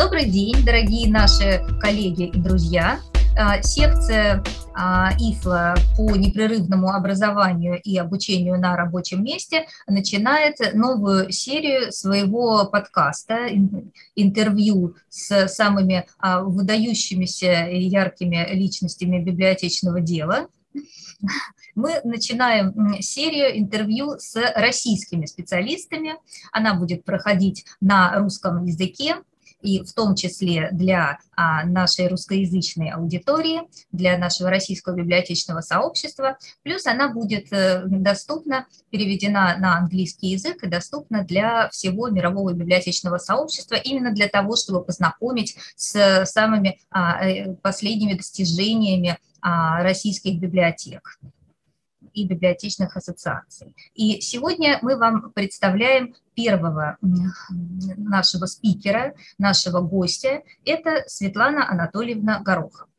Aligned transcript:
Добрый 0.00 0.24
день, 0.24 0.64
дорогие 0.64 1.10
наши 1.10 1.60
коллеги 1.78 2.28
и 2.28 2.38
друзья. 2.38 3.00
А, 3.36 3.60
секция 3.60 4.42
а, 4.72 5.10
ИФЛА 5.18 5.74
по 5.94 6.16
непрерывному 6.16 6.88
образованию 6.88 7.78
и 7.82 7.98
обучению 7.98 8.58
на 8.58 8.78
рабочем 8.78 9.22
месте 9.22 9.66
начинает 9.86 10.56
новую 10.72 11.30
серию 11.32 11.92
своего 11.92 12.64
подкаста, 12.64 13.48
интервью 14.16 14.96
с 15.10 15.48
самыми 15.48 16.06
а, 16.18 16.44
выдающимися 16.44 17.66
и 17.66 17.82
яркими 17.82 18.48
личностями 18.54 19.22
библиотечного 19.22 20.00
дела 20.00 20.48
мы 21.74 22.00
начинаем 22.04 23.02
серию 23.02 23.58
интервью 23.58 24.18
с 24.18 24.34
российскими 24.56 25.26
специалистами. 25.26 26.14
Она 26.52 26.74
будет 26.74 27.04
проходить 27.04 27.66
на 27.80 28.18
русском 28.18 28.64
языке 28.64 29.16
и 29.62 29.82
в 29.82 29.92
том 29.92 30.14
числе 30.14 30.68
для 30.72 31.18
а, 31.36 31.64
нашей 31.64 32.08
русскоязычной 32.08 32.90
аудитории, 32.90 33.62
для 33.92 34.18
нашего 34.18 34.50
российского 34.50 34.94
библиотечного 34.94 35.60
сообщества. 35.60 36.38
Плюс 36.62 36.86
она 36.86 37.12
будет 37.12 37.52
э, 37.52 37.82
доступна, 37.86 38.66
переведена 38.90 39.56
на 39.58 39.76
английский 39.78 40.28
язык 40.28 40.62
и 40.64 40.68
доступна 40.68 41.24
для 41.24 41.68
всего 41.70 42.08
мирового 42.08 42.52
библиотечного 42.52 43.18
сообщества, 43.18 43.74
именно 43.74 44.12
для 44.12 44.28
того, 44.28 44.56
чтобы 44.56 44.84
познакомить 44.84 45.56
с 45.76 46.24
самыми 46.26 46.80
а, 46.90 47.24
э, 47.26 47.54
последними 47.56 48.14
достижениями 48.14 49.18
а, 49.40 49.82
российских 49.82 50.38
библиотек 50.38 51.18
и 52.14 52.26
библиотечных 52.26 52.96
ассоциаций. 52.96 53.74
И 53.94 54.20
сегодня 54.20 54.78
мы 54.82 54.96
вам 54.96 55.32
представляем 55.32 56.14
первого 56.34 56.96
нашего 57.00 58.46
спикера, 58.46 59.14
нашего 59.38 59.80
гостя. 59.80 60.42
Это 60.64 61.04
Светлана 61.06 61.68
Анатольевна 61.70 62.40
Горохова. 62.40 62.89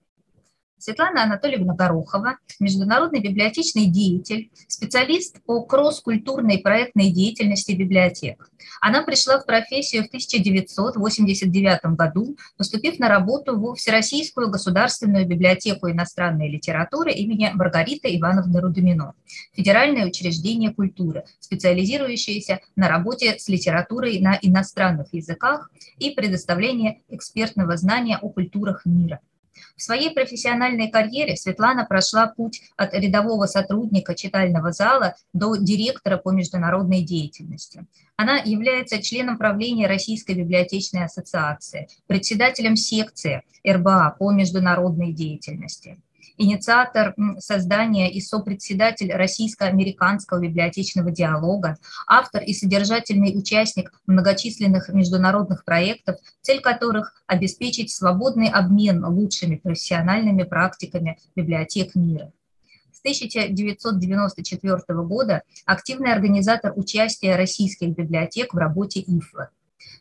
Светлана 0.81 1.21
Анатольевна 1.21 1.75
Горохова, 1.75 2.39
международный 2.59 3.19
библиотечный 3.19 3.85
деятель, 3.85 4.49
специалист 4.67 5.39
по 5.43 5.61
кросс-культурной 5.63 6.57
проектной 6.57 7.11
деятельности 7.11 7.73
библиотек. 7.73 8.49
Она 8.81 9.03
пришла 9.03 9.39
в 9.39 9.45
профессию 9.45 10.03
в 10.03 10.07
1989 10.07 11.95
году, 11.95 12.35
поступив 12.57 12.97
на 12.97 13.09
работу 13.09 13.59
в 13.59 13.75
Всероссийскую 13.75 14.49
государственную 14.49 15.27
библиотеку 15.27 15.87
иностранной 15.87 16.49
литературы 16.49 17.11
имени 17.11 17.51
Маргариты 17.53 18.17
Ивановны 18.17 18.59
Рудомино, 18.59 19.13
федеральное 19.53 20.07
учреждение 20.07 20.73
культуры, 20.73 21.25
специализирующееся 21.39 22.59
на 22.75 22.89
работе 22.89 23.37
с 23.37 23.47
литературой 23.49 24.19
на 24.19 24.39
иностранных 24.41 25.13
языках 25.13 25.69
и 25.99 26.09
предоставлении 26.09 27.03
экспертного 27.07 27.77
знания 27.77 28.17
о 28.17 28.29
культурах 28.29 28.81
мира– 28.85 29.19
в 29.75 29.81
своей 29.81 30.11
профессиональной 30.11 30.89
карьере 30.89 31.35
Светлана 31.35 31.85
прошла 31.85 32.27
путь 32.27 32.61
от 32.75 32.93
рядового 32.93 33.45
сотрудника 33.45 34.15
читального 34.15 34.71
зала 34.71 35.15
до 35.33 35.55
директора 35.55 36.17
по 36.17 36.31
международной 36.31 37.01
деятельности. 37.01 37.85
Она 38.15 38.37
является 38.37 39.01
членом 39.01 39.37
правления 39.37 39.87
Российской 39.87 40.33
библиотечной 40.33 41.05
ассоциации, 41.05 41.87
председателем 42.07 42.75
секции 42.75 43.43
РБА 43.67 44.15
по 44.19 44.31
международной 44.31 45.11
деятельности 45.13 45.99
инициатор 46.37 47.13
создания 47.39 48.11
и 48.11 48.21
сопредседатель 48.21 49.11
российско-американского 49.11 50.39
библиотечного 50.39 51.11
диалога, 51.11 51.77
автор 52.07 52.43
и 52.43 52.53
содержательный 52.53 53.37
участник 53.37 53.91
многочисленных 54.07 54.89
международных 54.89 55.65
проектов, 55.65 56.17
цель 56.41 56.61
которых– 56.61 57.13
обеспечить 57.27 57.91
свободный 57.91 58.49
обмен 58.49 59.05
лучшими 59.05 59.55
профессиональными 59.55 60.43
практиками 60.43 61.17
библиотек 61.35 61.95
мира. 61.95 62.31
С 62.91 62.99
1994 62.99 64.81
года 65.03 65.43
активный 65.65 66.11
организатор 66.11 66.73
участия 66.75 67.35
российских 67.35 67.89
библиотек 67.95 68.53
в 68.53 68.57
работе 68.57 69.01
ИФЛА 69.01 69.49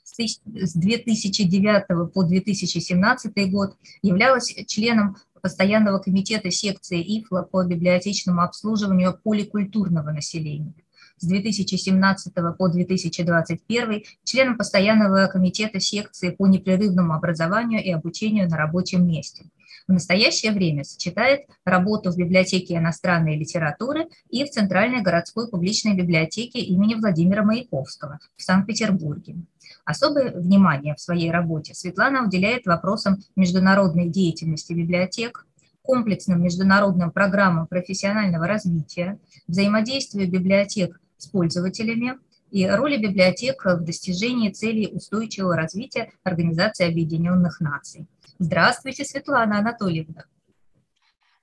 с 0.04 0.74
2009 0.74 2.12
по 2.12 2.22
2017 2.22 3.50
год 3.50 3.76
являлась 4.02 4.54
членом 4.66 5.16
постоянного 5.40 5.98
комитета 5.98 6.50
секции 6.50 7.02
ИФЛА 7.20 7.42
по 7.42 7.64
библиотечному 7.64 8.42
обслуживанию 8.42 9.18
поликультурного 9.22 10.10
населения. 10.10 10.74
С 11.18 11.26
2017 11.26 12.32
по 12.56 12.68
2021 12.68 14.02
членом 14.24 14.56
постоянного 14.56 15.26
комитета 15.26 15.80
секции 15.80 16.30
по 16.30 16.46
непрерывному 16.46 17.12
образованию 17.12 17.84
и 17.84 17.90
обучению 17.90 18.48
на 18.48 18.56
рабочем 18.56 19.06
месте. 19.06 19.44
В 19.90 19.92
настоящее 19.92 20.52
время 20.52 20.84
сочетает 20.84 21.48
работу 21.64 22.12
в 22.12 22.16
библиотеке 22.16 22.76
иностранной 22.76 23.36
литературы 23.36 24.06
и 24.28 24.44
в 24.44 24.50
Центральной 24.50 25.02
городской 25.02 25.50
публичной 25.50 25.94
библиотеке 25.94 26.60
имени 26.60 26.94
Владимира 26.94 27.42
Маяковского 27.42 28.20
в 28.36 28.40
Санкт-Петербурге. 28.40 29.38
Особое 29.84 30.30
внимание 30.30 30.94
в 30.94 31.00
своей 31.00 31.32
работе 31.32 31.74
Светлана 31.74 32.24
уделяет 32.24 32.66
вопросам 32.66 33.18
международной 33.34 34.08
деятельности 34.08 34.74
библиотек, 34.74 35.44
комплексным 35.82 36.40
международным 36.40 37.10
программам 37.10 37.66
профессионального 37.66 38.46
развития, 38.46 39.18
взаимодействию 39.48 40.30
библиотек 40.30 41.00
с 41.18 41.26
пользователями 41.26 42.16
и 42.52 42.64
роли 42.64 42.96
библиотек 42.96 43.64
в 43.64 43.82
достижении 43.82 44.50
целей 44.50 44.88
устойчивого 44.92 45.56
развития 45.56 46.12
Организации 46.22 46.88
Объединенных 46.88 47.58
Наций. 47.60 48.06
Здравствуйте, 48.40 49.04
Светлана 49.04 49.58
Анатольевна. 49.58 50.24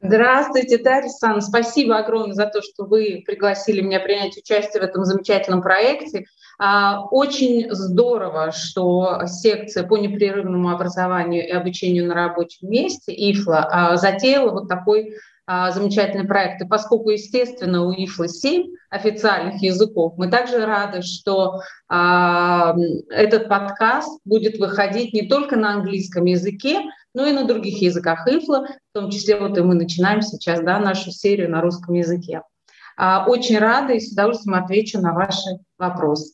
Здравствуйте, 0.01 0.79
Дарья 0.79 1.09
Сан. 1.09 1.43
Спасибо 1.43 1.99
огромное 1.99 2.33
за 2.33 2.47
то, 2.47 2.63
что 2.63 2.85
вы 2.85 3.23
пригласили 3.23 3.81
меня 3.81 3.99
принять 3.99 4.35
участие 4.35 4.81
в 4.81 4.83
этом 4.83 5.05
замечательном 5.05 5.61
проекте. 5.61 6.25
А, 6.57 7.05
очень 7.11 7.67
здорово, 7.69 8.51
что 8.51 9.27
секция 9.27 9.83
по 9.83 9.97
непрерывному 9.97 10.71
образованию 10.71 11.47
и 11.47 11.51
обучению 11.51 12.07
на 12.07 12.15
рабочем 12.15 12.67
месте, 12.67 13.13
ИФЛА, 13.15 13.67
а, 13.69 13.97
затеяла 13.97 14.51
вот 14.51 14.67
такой 14.67 15.13
замечательный 15.47 16.27
проект. 16.27 16.61
И 16.61 16.67
поскольку, 16.67 17.09
естественно, 17.09 17.85
у 17.85 17.91
ИФЛА 17.93 18.27
7 18.27 18.65
официальных 18.89 19.61
языков, 19.61 20.13
мы 20.17 20.29
также 20.29 20.65
рады, 20.65 21.01
что 21.01 21.61
этот 21.89 23.47
подкаст 23.47 24.19
будет 24.25 24.59
выходить 24.59 25.13
не 25.13 25.27
только 25.27 25.55
на 25.55 25.75
английском 25.75 26.25
языке, 26.25 26.81
но 27.13 27.25
и 27.25 27.31
на 27.31 27.45
других 27.45 27.81
языках 27.81 28.27
ИФЛА, 28.27 28.67
в 28.67 28.93
том 28.93 29.09
числе 29.09 29.39
вот 29.39 29.57
и 29.57 29.61
мы 29.61 29.75
начинаем 29.75 30.21
сейчас 30.21 30.59
да, 30.61 30.79
нашу 30.79 31.11
серию 31.11 31.49
на 31.49 31.61
русском 31.61 31.95
языке. 31.95 32.41
Очень 32.97 33.59
рада 33.59 33.93
и 33.93 33.99
с 33.99 34.11
удовольствием 34.11 34.61
отвечу 34.61 34.99
на 34.99 35.13
ваши 35.13 35.59
вопросы. 35.77 36.33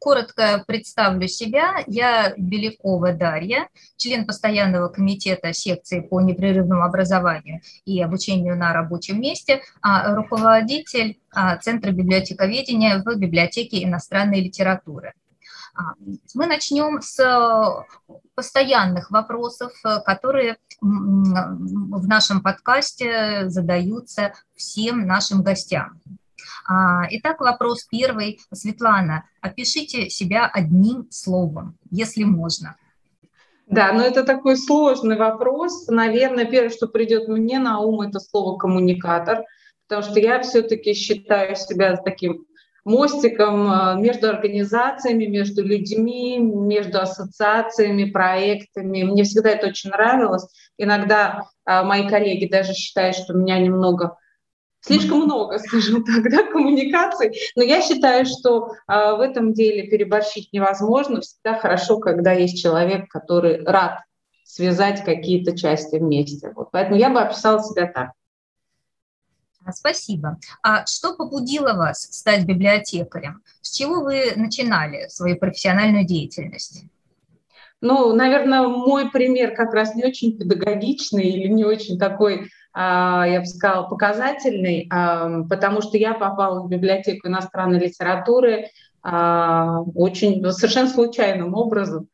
А, 0.00 0.04
коротко 0.04 0.64
представлю 0.66 1.28
себя. 1.28 1.84
Я 1.86 2.34
Белякова 2.36 3.12
Дарья, 3.12 3.68
член 3.96 4.26
постоянного 4.26 4.88
комитета 4.88 5.52
секции 5.52 6.00
по 6.00 6.20
непрерывному 6.20 6.82
образованию 6.82 7.60
и 7.84 8.02
обучению 8.02 8.56
на 8.56 8.72
рабочем 8.72 9.20
месте, 9.20 9.62
а 9.82 10.14
руководитель 10.14 11.18
а, 11.30 11.56
Центра 11.56 11.92
библиотековедения 11.92 13.02
в 13.02 13.16
библиотеке 13.16 13.84
иностранной 13.84 14.40
литературы. 14.40 15.12
Мы 16.34 16.46
начнем 16.46 17.00
с 17.00 17.86
постоянных 18.34 19.10
вопросов, 19.10 19.72
которые 20.04 20.56
в 20.80 22.06
нашем 22.08 22.42
подкасте 22.42 23.48
задаются 23.48 24.32
всем 24.56 25.06
нашим 25.06 25.42
гостям. 25.42 26.00
А, 26.68 27.06
итак, 27.10 27.40
вопрос 27.40 27.86
первый. 27.90 28.40
Светлана, 28.52 29.24
опишите 29.40 30.10
себя 30.10 30.46
одним 30.46 31.06
словом, 31.10 31.76
если 31.90 32.24
можно. 32.24 32.76
Да, 33.66 33.92
но 33.92 34.02
это 34.02 34.24
такой 34.24 34.56
сложный 34.56 35.16
вопрос. 35.16 35.86
Наверное, 35.86 36.44
первое, 36.44 36.70
что 36.70 36.88
придет 36.88 37.28
мне 37.28 37.60
на 37.60 37.78
ум, 37.78 38.00
это 38.00 38.18
слово 38.18 38.58
коммуникатор, 38.58 39.44
потому 39.88 40.10
что 40.10 40.18
я 40.18 40.40
все-таки 40.40 40.92
считаю 40.92 41.54
себя 41.54 41.96
таким 41.96 42.46
мостиком 42.84 43.70
а, 43.70 43.94
между 43.94 44.28
организациями, 44.28 45.26
между 45.26 45.64
людьми, 45.64 46.38
между 46.38 47.00
ассоциациями, 47.00 48.10
проектами. 48.10 49.04
Мне 49.04 49.24
всегда 49.24 49.50
это 49.50 49.68
очень 49.68 49.90
нравилось. 49.90 50.46
Иногда 50.76 51.44
а, 51.64 51.84
мои 51.84 52.08
коллеги 52.08 52.46
даже 52.46 52.72
считают, 52.72 53.16
что 53.16 53.34
меня 53.34 53.58
немного 53.58 54.16
слишком 54.80 55.20
много, 55.20 55.58
скажем 55.66 56.04
так, 56.04 56.30
да, 56.30 56.44
коммуникаций. 56.44 57.36
Но 57.56 57.62
я 57.62 57.82
считаю, 57.82 58.26
что 58.26 58.72
а, 58.86 59.14
в 59.16 59.20
этом 59.20 59.52
деле 59.52 59.88
переборщить 59.88 60.52
невозможно. 60.52 61.20
Всегда 61.20 61.58
хорошо, 61.58 61.98
когда 61.98 62.32
есть 62.32 62.60
человек, 62.60 63.08
который 63.08 63.64
рад 63.64 64.00
связать 64.44 65.04
какие-то 65.04 65.56
части 65.56 65.96
вместе. 65.96 66.52
Вот. 66.54 66.70
Поэтому 66.72 66.96
я 66.96 67.10
бы 67.10 67.20
описала 67.20 67.62
себя 67.62 67.86
так. 67.86 68.10
Спасибо. 69.72 70.38
А 70.62 70.86
что 70.86 71.14
побудило 71.14 71.74
вас 71.74 72.02
стать 72.02 72.44
библиотекарем? 72.44 73.42
С 73.60 73.76
чего 73.76 74.02
вы 74.02 74.32
начинали 74.34 75.06
свою 75.08 75.36
профессиональную 75.36 76.04
деятельность? 76.04 76.84
Ну, 77.80 78.14
наверное, 78.14 78.68
мой 78.68 79.10
пример 79.10 79.54
как 79.54 79.72
раз 79.72 79.94
не 79.94 80.04
очень 80.04 80.36
педагогичный 80.36 81.30
или 81.30 81.48
не 81.48 81.64
очень 81.64 81.98
такой, 81.98 82.48
а, 82.74 83.26
я 83.26 83.40
бы 83.40 83.46
сказала, 83.46 83.88
показательный, 83.88 84.88
потому 85.48 85.80
что 85.80 85.96
я 85.96 86.12
попала 86.14 86.62
в 86.62 86.68
библиотеку 86.68 87.28
иностранной 87.28 87.78
литературы 87.78 88.66
а, 89.02 89.80
очень 89.94 90.44
совершенно 90.52 90.88
случайным 90.88 91.54
образом. 91.54 92.08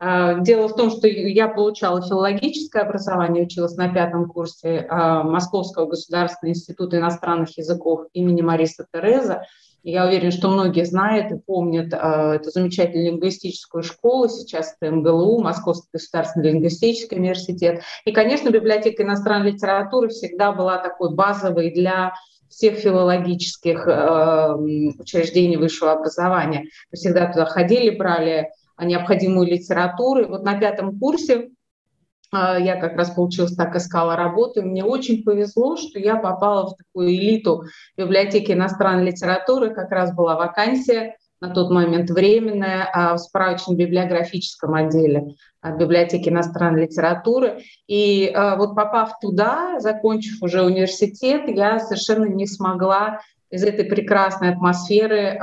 А, 0.00 0.40
дело 0.40 0.66
в 0.66 0.74
том, 0.74 0.90
что 0.90 1.06
я 1.06 1.46
получала 1.46 2.02
филологическое 2.02 2.82
образование, 2.82 3.44
училась 3.44 3.76
на 3.76 3.92
пятом 3.94 4.26
курсе 4.26 4.88
Московского 4.90 5.86
государственного 5.86 6.54
института 6.54 6.98
иностранных 6.98 7.56
языков 7.56 8.06
имени 8.12 8.42
Мариса 8.42 8.86
Тереза. 8.92 9.44
Я 9.84 10.06
уверена, 10.06 10.30
что 10.30 10.48
многие 10.48 10.84
знают 10.84 11.32
и 11.32 11.38
помнят 11.38 11.92
э, 11.92 11.96
эту 11.96 12.50
замечательную 12.50 13.12
лингвистическую 13.12 13.82
школу, 13.82 14.28
сейчас 14.28 14.76
это 14.80 14.94
МГЛУ, 14.94 15.42
Московский 15.42 15.88
государственный 15.92 16.52
лингвистический 16.52 17.16
университет. 17.16 17.82
И, 18.04 18.12
конечно, 18.12 18.50
библиотека 18.50 19.02
иностранной 19.02 19.52
литературы 19.52 20.08
всегда 20.08 20.52
была 20.52 20.78
такой 20.78 21.14
базовой 21.14 21.72
для 21.72 22.12
всех 22.48 22.76
филологических 22.76 23.88
э, 23.88 24.54
учреждений 25.00 25.56
высшего 25.56 25.92
образования. 25.92 26.66
Мы 26.92 26.96
всегда 26.96 27.32
туда 27.32 27.46
ходили, 27.46 27.90
брали 27.90 28.50
необходимую 28.80 29.48
литературу. 29.48 30.22
И 30.22 30.28
вот 30.28 30.44
на 30.44 30.58
пятом 30.60 30.98
курсе 30.98 31.50
я 32.32 32.76
как 32.76 32.96
раз 32.96 33.10
получилось 33.10 33.54
так 33.54 33.76
искала 33.76 34.16
работу, 34.16 34.62
мне 34.62 34.84
очень 34.84 35.22
повезло, 35.22 35.76
что 35.76 35.98
я 35.98 36.16
попала 36.16 36.68
в 36.68 36.76
такую 36.76 37.14
элиту 37.14 37.64
библиотеки 37.96 38.52
иностранной 38.52 39.06
литературы, 39.06 39.74
как 39.74 39.90
раз 39.90 40.14
была 40.14 40.36
вакансия 40.36 41.16
на 41.42 41.50
тот 41.50 41.70
момент 41.70 42.08
временная 42.08 42.88
а, 42.92 43.14
в 43.14 43.18
справочном 43.18 43.76
библиографическом 43.76 44.74
отделе 44.74 45.34
а, 45.60 45.72
библиотеки 45.72 46.28
иностранной 46.28 46.82
литературы. 46.82 47.62
И 47.88 48.32
вот 48.56 48.76
попав 48.76 49.18
туда, 49.20 49.80
закончив 49.80 50.40
уже 50.40 50.62
университет, 50.62 51.42
я 51.48 51.80
совершенно 51.80 52.26
не 52.26 52.46
смогла 52.46 53.20
из 53.50 53.64
этой 53.64 53.84
прекрасной 53.84 54.52
атмосферы 54.52 55.38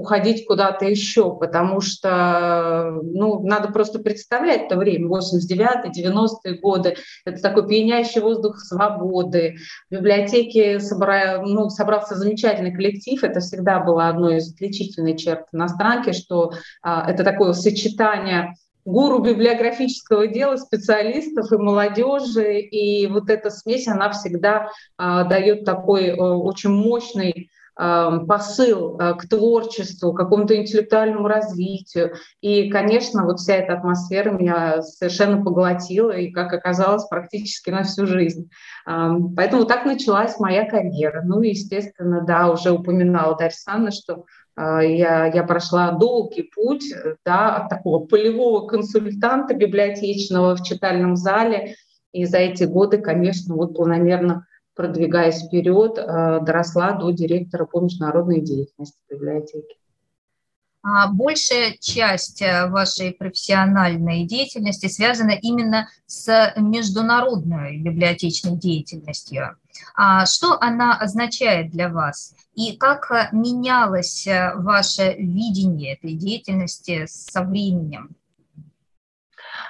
уходить 0.00 0.46
куда-то 0.46 0.86
еще, 0.86 1.36
потому 1.36 1.80
что 1.80 2.98
ну, 3.02 3.42
надо 3.46 3.72
просто 3.72 3.98
представлять 3.98 4.68
то 4.68 4.76
время, 4.76 5.08
89-е, 5.08 6.10
90-е 6.10 6.58
годы, 6.60 6.96
это 7.24 7.40
такой 7.40 7.68
пьянящий 7.68 8.20
воздух 8.20 8.58
свободы. 8.58 9.56
В 9.90 9.94
библиотеке 9.94 10.80
собра... 10.80 11.42
ну, 11.44 11.68
собрался 11.68 12.16
замечательный 12.16 12.74
коллектив, 12.74 13.22
это 13.22 13.40
всегда 13.40 13.80
было 13.80 14.08
одной 14.08 14.38
из 14.38 14.52
отличительных 14.52 15.16
черт 15.16 15.46
иностранки, 15.52 16.12
что 16.12 16.52
а, 16.82 17.10
это 17.10 17.22
такое 17.24 17.52
сочетание 17.52 18.54
гуру 18.84 19.20
библиографического 19.20 20.26
дела, 20.26 20.56
специалистов 20.56 21.52
и 21.52 21.56
молодежи. 21.56 22.60
И 22.60 23.06
вот 23.06 23.28
эта 23.30 23.50
смесь, 23.50 23.88
она 23.88 24.10
всегда 24.10 24.70
а, 24.96 25.24
дает 25.24 25.64
такой 25.64 26.10
а, 26.10 26.36
очень 26.36 26.70
мощный 26.70 27.50
посыл 27.80 28.98
э, 28.98 29.14
к 29.14 29.26
творчеству, 29.26 30.12
к 30.12 30.16
какому-то 30.18 30.54
интеллектуальному 30.54 31.26
развитию. 31.26 32.12
И, 32.42 32.68
конечно, 32.68 33.24
вот 33.24 33.38
вся 33.38 33.56
эта 33.56 33.72
атмосфера 33.72 34.30
меня 34.30 34.82
совершенно 34.82 35.42
поглотила, 35.42 36.10
и, 36.10 36.30
как 36.30 36.52
оказалось, 36.52 37.06
практически 37.08 37.70
на 37.70 37.84
всю 37.84 38.06
жизнь. 38.06 38.50
Эм, 38.86 39.34
поэтому 39.34 39.64
так 39.64 39.86
началась 39.86 40.38
моя 40.38 40.68
карьера. 40.68 41.22
Ну, 41.24 41.40
естественно, 41.40 42.20
да, 42.20 42.50
уже 42.50 42.70
упоминала 42.70 43.34
Дарья 43.36 43.54
Санна, 43.56 43.90
что 43.92 44.26
э, 44.58 44.96
я, 44.96 45.26
я 45.26 45.42
прошла 45.44 45.92
долгий 45.92 46.50
путь 46.54 46.84
да, 47.24 47.56
от 47.56 47.70
такого 47.70 48.04
полевого 48.04 48.66
консультанта 48.66 49.54
библиотечного 49.54 50.54
в 50.54 50.62
читальном 50.62 51.16
зале. 51.16 51.76
И 52.12 52.26
за 52.26 52.38
эти 52.38 52.64
годы, 52.64 52.98
конечно, 52.98 53.54
вот 53.54 53.74
планомерно 53.74 54.44
продвигаясь 54.74 55.42
вперед, 55.42 55.98
э, 55.98 56.40
доросла 56.40 56.92
до 56.92 57.10
директора 57.10 57.66
по 57.66 57.80
международной 57.80 58.40
деятельности 58.40 58.98
библиотеки. 59.10 59.76
А 60.82 61.08
большая 61.12 61.76
часть 61.78 62.40
э, 62.40 62.66
вашей 62.68 63.12
профессиональной 63.12 64.24
деятельности 64.24 64.86
связана 64.86 65.32
именно 65.32 65.88
с 66.06 66.54
международной 66.56 67.78
библиотечной 67.78 68.56
деятельностью. 68.56 69.56
А 69.94 70.24
что 70.24 70.58
она 70.60 70.96
означает 70.96 71.70
для 71.70 71.90
вас? 71.90 72.34
И 72.54 72.76
как 72.76 73.10
э, 73.10 73.28
менялось 73.32 74.26
ваше 74.54 75.14
видение 75.18 75.94
этой 75.94 76.14
деятельности 76.14 77.04
со 77.06 77.42
временем? 77.42 78.16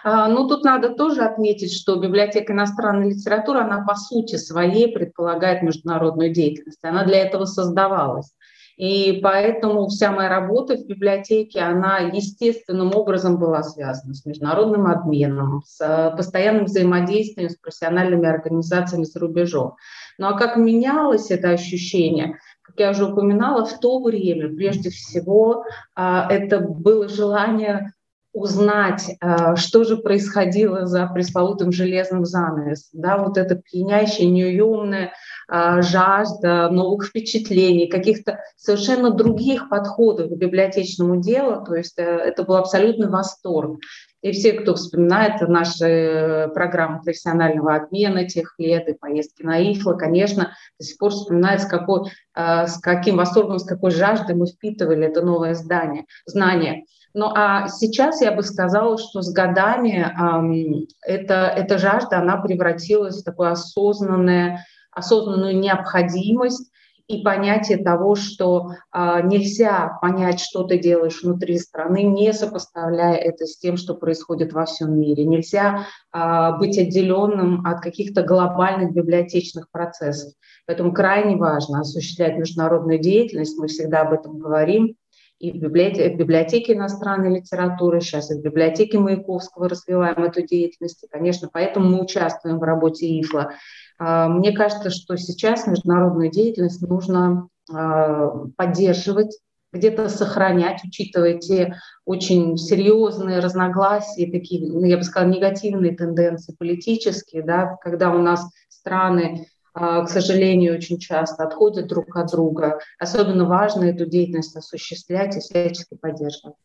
А, 0.02 0.29
ну, 0.29 0.49
тут 0.49 0.64
надо 0.64 0.91
тоже 0.91 1.23
отметить, 1.23 1.73
что 1.73 1.97
библиотека 1.97 2.52
иностранной 2.52 3.11
литературы, 3.11 3.61
она 3.61 3.85
по 3.85 3.94
сути 3.94 4.37
своей 4.37 4.93
предполагает 4.93 5.62
международную 5.62 6.32
деятельность. 6.32 6.82
Она 6.82 7.05
для 7.05 7.19
этого 7.19 7.44
создавалась. 7.44 8.32
И 8.81 9.20
поэтому 9.23 9.88
вся 9.88 10.11
моя 10.11 10.31
работа 10.31 10.75
в 10.75 10.87
библиотеке, 10.87 11.61
она 11.61 11.99
естественным 11.99 12.97
образом 12.97 13.37
была 13.37 13.62
связана 13.62 14.14
с 14.14 14.25
международным 14.25 14.87
обменом, 14.87 15.62
с 15.67 15.85
э, 15.85 16.17
постоянным 16.17 16.64
взаимодействием 16.64 17.50
с 17.50 17.56
профессиональными 17.56 18.26
организациями 18.26 19.05
за 19.05 19.20
рубежом. 19.20 19.75
Ну 20.17 20.29
а 20.29 20.32
как 20.32 20.56
менялось 20.56 21.31
это 21.31 21.50
ощущение? 21.50 22.38
Как 22.62 22.81
я 22.81 22.91
уже 22.93 23.05
упоминала, 23.05 23.67
в 23.67 23.81
то 23.81 24.00
время 24.02 24.49
прежде 24.49 24.88
всего 24.88 25.64
а, 25.94 26.26
это 26.31 26.61
было 26.61 27.06
желание 27.06 27.93
узнать, 28.32 29.17
э, 29.21 29.56
что 29.56 29.85
же 29.85 29.97
происходило 29.97 30.87
за 30.87 31.06
пресловутым 31.06 31.73
железным 31.73 32.25
занавесом. 32.25 33.00
Да, 33.00 33.19
вот 33.19 33.37
эта 33.37 33.56
пьянящая, 33.56 34.29
неуемная 34.29 35.12
э, 35.49 35.82
жажда 35.82 36.69
новых 36.71 37.09
впечатлений, 37.09 37.88
каких-то 37.88 38.38
совершенно 38.56 39.11
других 39.11 39.69
подходов 39.69 40.29
к 40.29 40.37
библиотечному 40.37 41.21
делу. 41.21 41.65
То 41.65 41.75
есть 41.75 41.99
э, 41.99 42.03
это 42.03 42.44
был 42.44 42.55
абсолютный 42.55 43.09
восторг. 43.09 43.81
И 44.23 44.33
все, 44.33 44.53
кто 44.53 44.75
вспоминает 44.75 45.41
наши 45.49 46.50
программы 46.55 47.00
профессионального 47.03 47.75
обмена 47.75 48.29
тех 48.29 48.55
лет 48.59 48.87
и 48.87 48.93
поездки 48.93 49.43
на 49.43 49.73
ИФЛА, 49.73 49.94
конечно, 49.94 50.53
до 50.79 50.85
сих 50.85 50.99
пор 50.99 51.12
вспоминают, 51.12 51.62
с, 51.62 51.65
какой, 51.65 52.11
с 52.37 52.79
каким 52.83 53.17
восторгом, 53.17 53.59
с 53.59 53.65
какой 53.65 53.91
жаждой 53.91 54.37
мы 54.37 54.47
впитывали 54.47 55.06
это 55.06 55.23
новое 55.23 55.55
здание, 55.55 56.04
знание. 56.26 56.85
Ну 57.12 57.26
а 57.35 57.69
сейчас 57.69 58.21
я 58.21 58.33
бы 58.33 58.43
сказала, 58.43 58.97
что 58.97 59.21
с 59.21 59.33
годами 59.33 60.07
эм, 60.17 60.87
эта, 61.02 61.47
эта 61.49 61.79
жажда, 61.79 62.19
она 62.19 62.37
превратилась 62.37 63.21
в 63.21 63.25
такую 63.25 63.50
осознанную, 63.50 64.59
осознанную 64.93 65.59
необходимость 65.59 66.71
и 67.09 67.25
понятие 67.25 67.79
того, 67.79 68.14
что 68.14 68.75
э, 68.95 69.23
нельзя 69.25 69.99
понять, 70.00 70.38
что 70.38 70.62
ты 70.62 70.79
делаешь 70.79 71.21
внутри 71.25 71.59
страны, 71.59 72.05
не 72.05 72.33
сопоставляя 72.33 73.17
это 73.17 73.47
с 73.47 73.59
тем, 73.59 73.76
что 73.76 73.95
происходит 73.95 74.52
во 74.52 74.64
всем 74.64 74.97
мире. 74.97 75.25
Нельзя 75.25 75.87
э, 76.14 76.50
быть 76.61 76.79
отделенным 76.79 77.67
от 77.67 77.81
каких-то 77.81 78.23
глобальных 78.23 78.93
библиотечных 78.93 79.69
процессов. 79.73 80.33
Поэтому 80.67 80.93
крайне 80.93 81.35
важно 81.35 81.81
осуществлять 81.81 82.37
международную 82.37 83.00
деятельность, 83.00 83.59
мы 83.59 83.67
всегда 83.67 84.02
об 84.02 84.12
этом 84.12 84.38
говорим, 84.38 84.95
и 85.40 85.52
в 85.52 85.56
библиотеке, 85.56 86.75
иностранной 86.75 87.38
литературы, 87.38 88.02
сейчас 88.02 88.30
и 88.30 88.35
в 88.35 88.42
библиотеке 88.42 88.99
Маяковского 88.99 89.70
развиваем 89.70 90.23
эту 90.23 90.42
деятельность. 90.47 91.02
И, 91.02 91.09
конечно, 91.09 91.49
поэтому 91.50 91.88
мы 91.88 92.02
участвуем 92.02 92.59
в 92.59 92.62
работе 92.62 93.06
ИФЛА. 93.20 93.54
А, 93.99 94.28
мне 94.28 94.52
кажется, 94.52 94.90
что 94.90 95.16
сейчас 95.16 95.66
международную 95.66 96.30
деятельность 96.30 96.82
нужно 96.82 97.49
а, 97.73 98.28
поддерживать, 98.56 99.38
где-то 99.73 100.09
сохранять, 100.11 100.82
учитывая 100.85 101.38
те 101.38 101.76
очень 102.04 102.59
серьезные 102.59 103.38
разногласия, 103.38 104.30
такие, 104.30 104.70
ну, 104.70 104.85
я 104.85 104.99
бы 104.99 105.04
сказала, 105.04 105.30
негативные 105.30 105.97
тенденции 105.97 106.54
политические, 106.59 107.42
да, 107.44 107.78
когда 107.80 108.11
у 108.11 108.18
нас 108.18 108.44
страны 108.68 109.47
к 109.75 110.09
сожалению, 110.09 110.75
очень 110.75 110.99
часто 110.99 111.45
отходят 111.45 111.87
друг 111.87 112.17
от 112.17 112.31
друга. 112.31 112.79
Особенно 112.99 113.45
важно 113.45 113.85
эту 113.85 114.07
деятельность 114.07 114.57
осуществлять 114.57 115.37
и 115.37 115.41
всячески 115.41 115.95
поддерживать. 115.95 116.57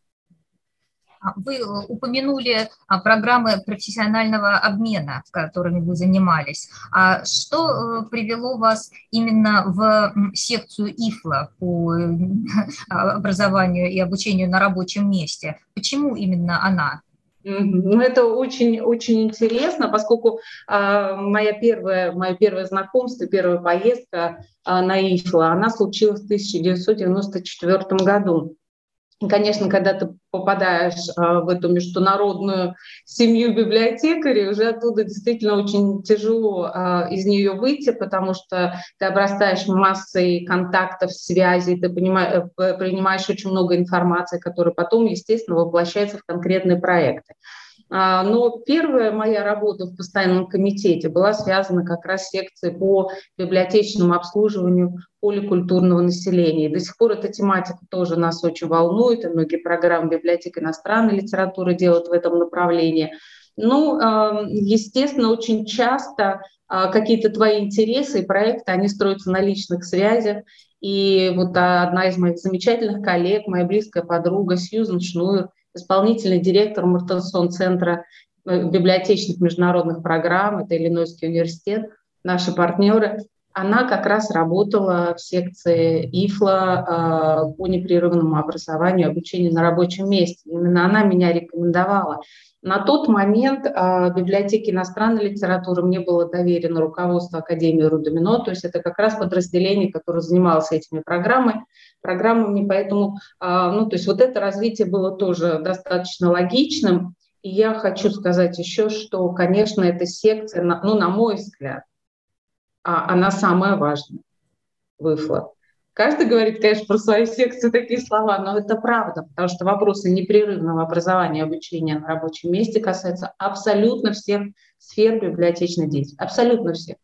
А, 1.26 1.32
вы 1.36 1.60
упомянули 1.88 2.68
а, 2.86 2.98
программы 2.98 3.60
профессионального 3.64 4.58
обмена, 4.58 5.22
которыми 5.30 5.80
вы 5.80 5.96
занимались. 5.96 6.68
А 6.92 7.24
что 7.24 8.02
э, 8.02 8.08
привело 8.10 8.58
вас 8.58 8.90
именно 9.10 9.64
в 9.66 10.12
секцию 10.34 10.94
ИФЛА 10.96 11.50
по 11.58 11.94
э, 11.94 12.16
образованию 12.88 13.90
и 13.90 13.98
обучению 13.98 14.48
на 14.50 14.60
рабочем 14.60 15.10
месте? 15.10 15.58
Почему 15.74 16.14
именно 16.14 16.64
она? 16.64 17.02
Ну, 17.48 18.00
это 18.00 18.24
очень, 18.24 18.80
очень 18.80 19.22
интересно, 19.22 19.88
поскольку 19.88 20.40
а, 20.66 21.14
моя 21.14 21.52
первая, 21.52 22.10
мое 22.10 22.34
первое 22.34 22.64
знакомство, 22.64 23.28
первая 23.28 23.58
поездка 23.58 24.44
а, 24.64 24.82
на 24.82 25.00
ИФЛА, 25.14 25.52
она 25.52 25.70
случилась 25.70 26.22
в 26.22 26.24
1994 26.24 28.04
году. 28.04 28.56
Конечно, 29.18 29.70
когда 29.70 29.94
ты 29.94 30.10
попадаешь 30.30 31.08
а, 31.16 31.40
в 31.40 31.48
эту 31.48 31.70
международную 31.70 32.74
семью 33.06 33.54
библиотекарей, 33.54 34.50
уже 34.50 34.68
оттуда 34.68 35.04
действительно 35.04 35.56
очень 35.56 36.02
тяжело 36.02 36.70
а, 36.70 37.08
из 37.10 37.24
нее 37.24 37.52
выйти, 37.52 37.92
потому 37.92 38.34
что 38.34 38.74
ты 38.98 39.06
обрастаешь 39.06 39.66
массой 39.68 40.44
контактов, 40.44 41.12
связей, 41.12 41.80
ты 41.80 41.86
э, 41.86 41.90
принимаешь 41.90 43.30
очень 43.30 43.50
много 43.50 43.74
информации, 43.76 44.38
которая 44.38 44.74
потом, 44.74 45.06
естественно, 45.06 45.56
воплощается 45.56 46.18
в 46.18 46.24
конкретные 46.26 46.78
проекты. 46.78 47.34
А, 47.88 48.24
но 48.24 48.58
первая 48.58 49.12
моя 49.12 49.44
работа 49.44 49.86
в 49.86 49.96
постоянном 49.96 50.48
комитете 50.48 51.08
была 51.08 51.32
связана 51.32 51.84
как 51.84 52.04
раз 52.04 52.26
с 52.26 52.30
секцией 52.30 52.76
по 52.76 53.10
библиотечному 53.38 54.14
обслуживанию 54.14 54.96
поликультурного 55.20 56.00
населения. 56.00 56.66
И 56.66 56.72
до 56.72 56.80
сих 56.80 56.96
пор 56.96 57.12
эта 57.12 57.28
тематика 57.28 57.78
тоже 57.90 58.16
нас 58.16 58.42
очень 58.42 58.66
волнует, 58.66 59.24
и 59.24 59.28
многие 59.28 59.58
программы 59.58 60.10
библиотек 60.10 60.58
иностранной 60.58 61.16
литературы 61.16 61.74
делают 61.74 62.08
в 62.08 62.12
этом 62.12 62.38
направлении. 62.38 63.12
Ну, 63.56 63.98
естественно, 64.48 65.30
очень 65.30 65.64
часто 65.64 66.42
а, 66.68 66.88
какие-то 66.88 67.30
твои 67.30 67.60
интересы 67.60 68.20
и 68.20 68.26
проекты, 68.26 68.72
они 68.72 68.88
строятся 68.88 69.30
на 69.30 69.40
личных 69.40 69.84
связях. 69.84 70.42
И 70.80 71.32
вот 71.34 71.56
одна 71.56 72.08
из 72.08 72.18
моих 72.18 72.38
замечательных 72.38 73.02
коллег, 73.02 73.46
моя 73.46 73.64
близкая 73.64 74.02
подруга 74.02 74.56
Сьюзен 74.56 75.00
Шнуер, 75.00 75.48
исполнительный 75.76 76.40
директор 76.40 76.84
Муртенсон-центра 76.86 78.04
э, 78.44 78.68
библиотечных 78.68 79.40
международных 79.40 80.02
программ, 80.02 80.58
это 80.58 80.76
Иллинойский 80.76 81.28
университет, 81.28 81.90
наши 82.24 82.52
партнеры, 82.52 83.20
она 83.52 83.88
как 83.88 84.04
раз 84.04 84.30
работала 84.30 85.14
в 85.16 85.20
секции 85.20 86.06
ИФЛА 86.12 87.46
э, 87.48 87.54
по 87.56 87.66
непрерывному 87.66 88.36
образованию, 88.36 89.08
обучению 89.08 89.54
на 89.54 89.62
рабочем 89.62 90.10
месте. 90.10 90.42
Именно 90.50 90.84
она 90.84 91.04
меня 91.04 91.32
рекомендовала. 91.32 92.20
На 92.60 92.84
тот 92.84 93.08
момент 93.08 93.64
э, 93.64 94.12
библиотеки 94.14 94.70
иностранной 94.70 95.30
литературы 95.30 95.82
мне 95.82 96.00
было 96.00 96.28
доверено 96.28 96.80
руководство 96.80 97.38
Академии 97.38 97.84
Рудомино, 97.84 98.40
то 98.40 98.50
есть 98.50 98.64
это 98.64 98.82
как 98.82 98.98
раз 98.98 99.14
подразделение, 99.14 99.90
которое 99.90 100.20
занималось 100.20 100.70
этими 100.70 101.00
программами, 101.00 101.64
программами, 102.06 102.66
поэтому, 102.66 103.16
э, 103.40 103.70
ну, 103.72 103.86
то 103.88 103.96
есть 103.96 104.06
вот 104.06 104.20
это 104.20 104.38
развитие 104.38 104.88
было 104.88 105.16
тоже 105.16 105.58
достаточно 105.58 106.30
логичным. 106.30 107.16
И 107.42 107.50
я 107.50 107.74
хочу 107.74 108.10
сказать 108.10 108.58
еще, 108.58 108.88
что, 108.88 109.28
конечно, 109.30 109.82
эта 109.82 110.06
секция, 110.06 110.62
ну, 110.62 110.94
на 110.94 111.08
мой 111.08 111.34
взгляд, 111.34 111.82
а 112.84 113.12
она 113.12 113.30
самая 113.32 113.76
важная, 113.76 114.20
выфлот. 114.98 115.52
Каждый 115.92 116.26
говорит, 116.26 116.60
конечно, 116.60 116.84
про 116.86 116.98
свою 116.98 117.26
секцию 117.26 117.72
такие 117.72 118.00
слова, 118.00 118.38
но 118.38 118.58
это 118.58 118.76
правда, 118.76 119.22
потому 119.22 119.48
что 119.48 119.64
вопросы 119.64 120.10
непрерывного 120.10 120.82
образования 120.82 121.40
и 121.40 121.42
обучения 121.42 121.98
на 121.98 122.06
рабочем 122.06 122.52
месте 122.52 122.80
касаются 122.80 123.32
абсолютно 123.38 124.12
всех 124.12 124.42
сфер 124.78 125.20
библиотечной 125.20 125.88
деятельности, 125.88 126.22
абсолютно 126.22 126.74
всех. 126.74 126.96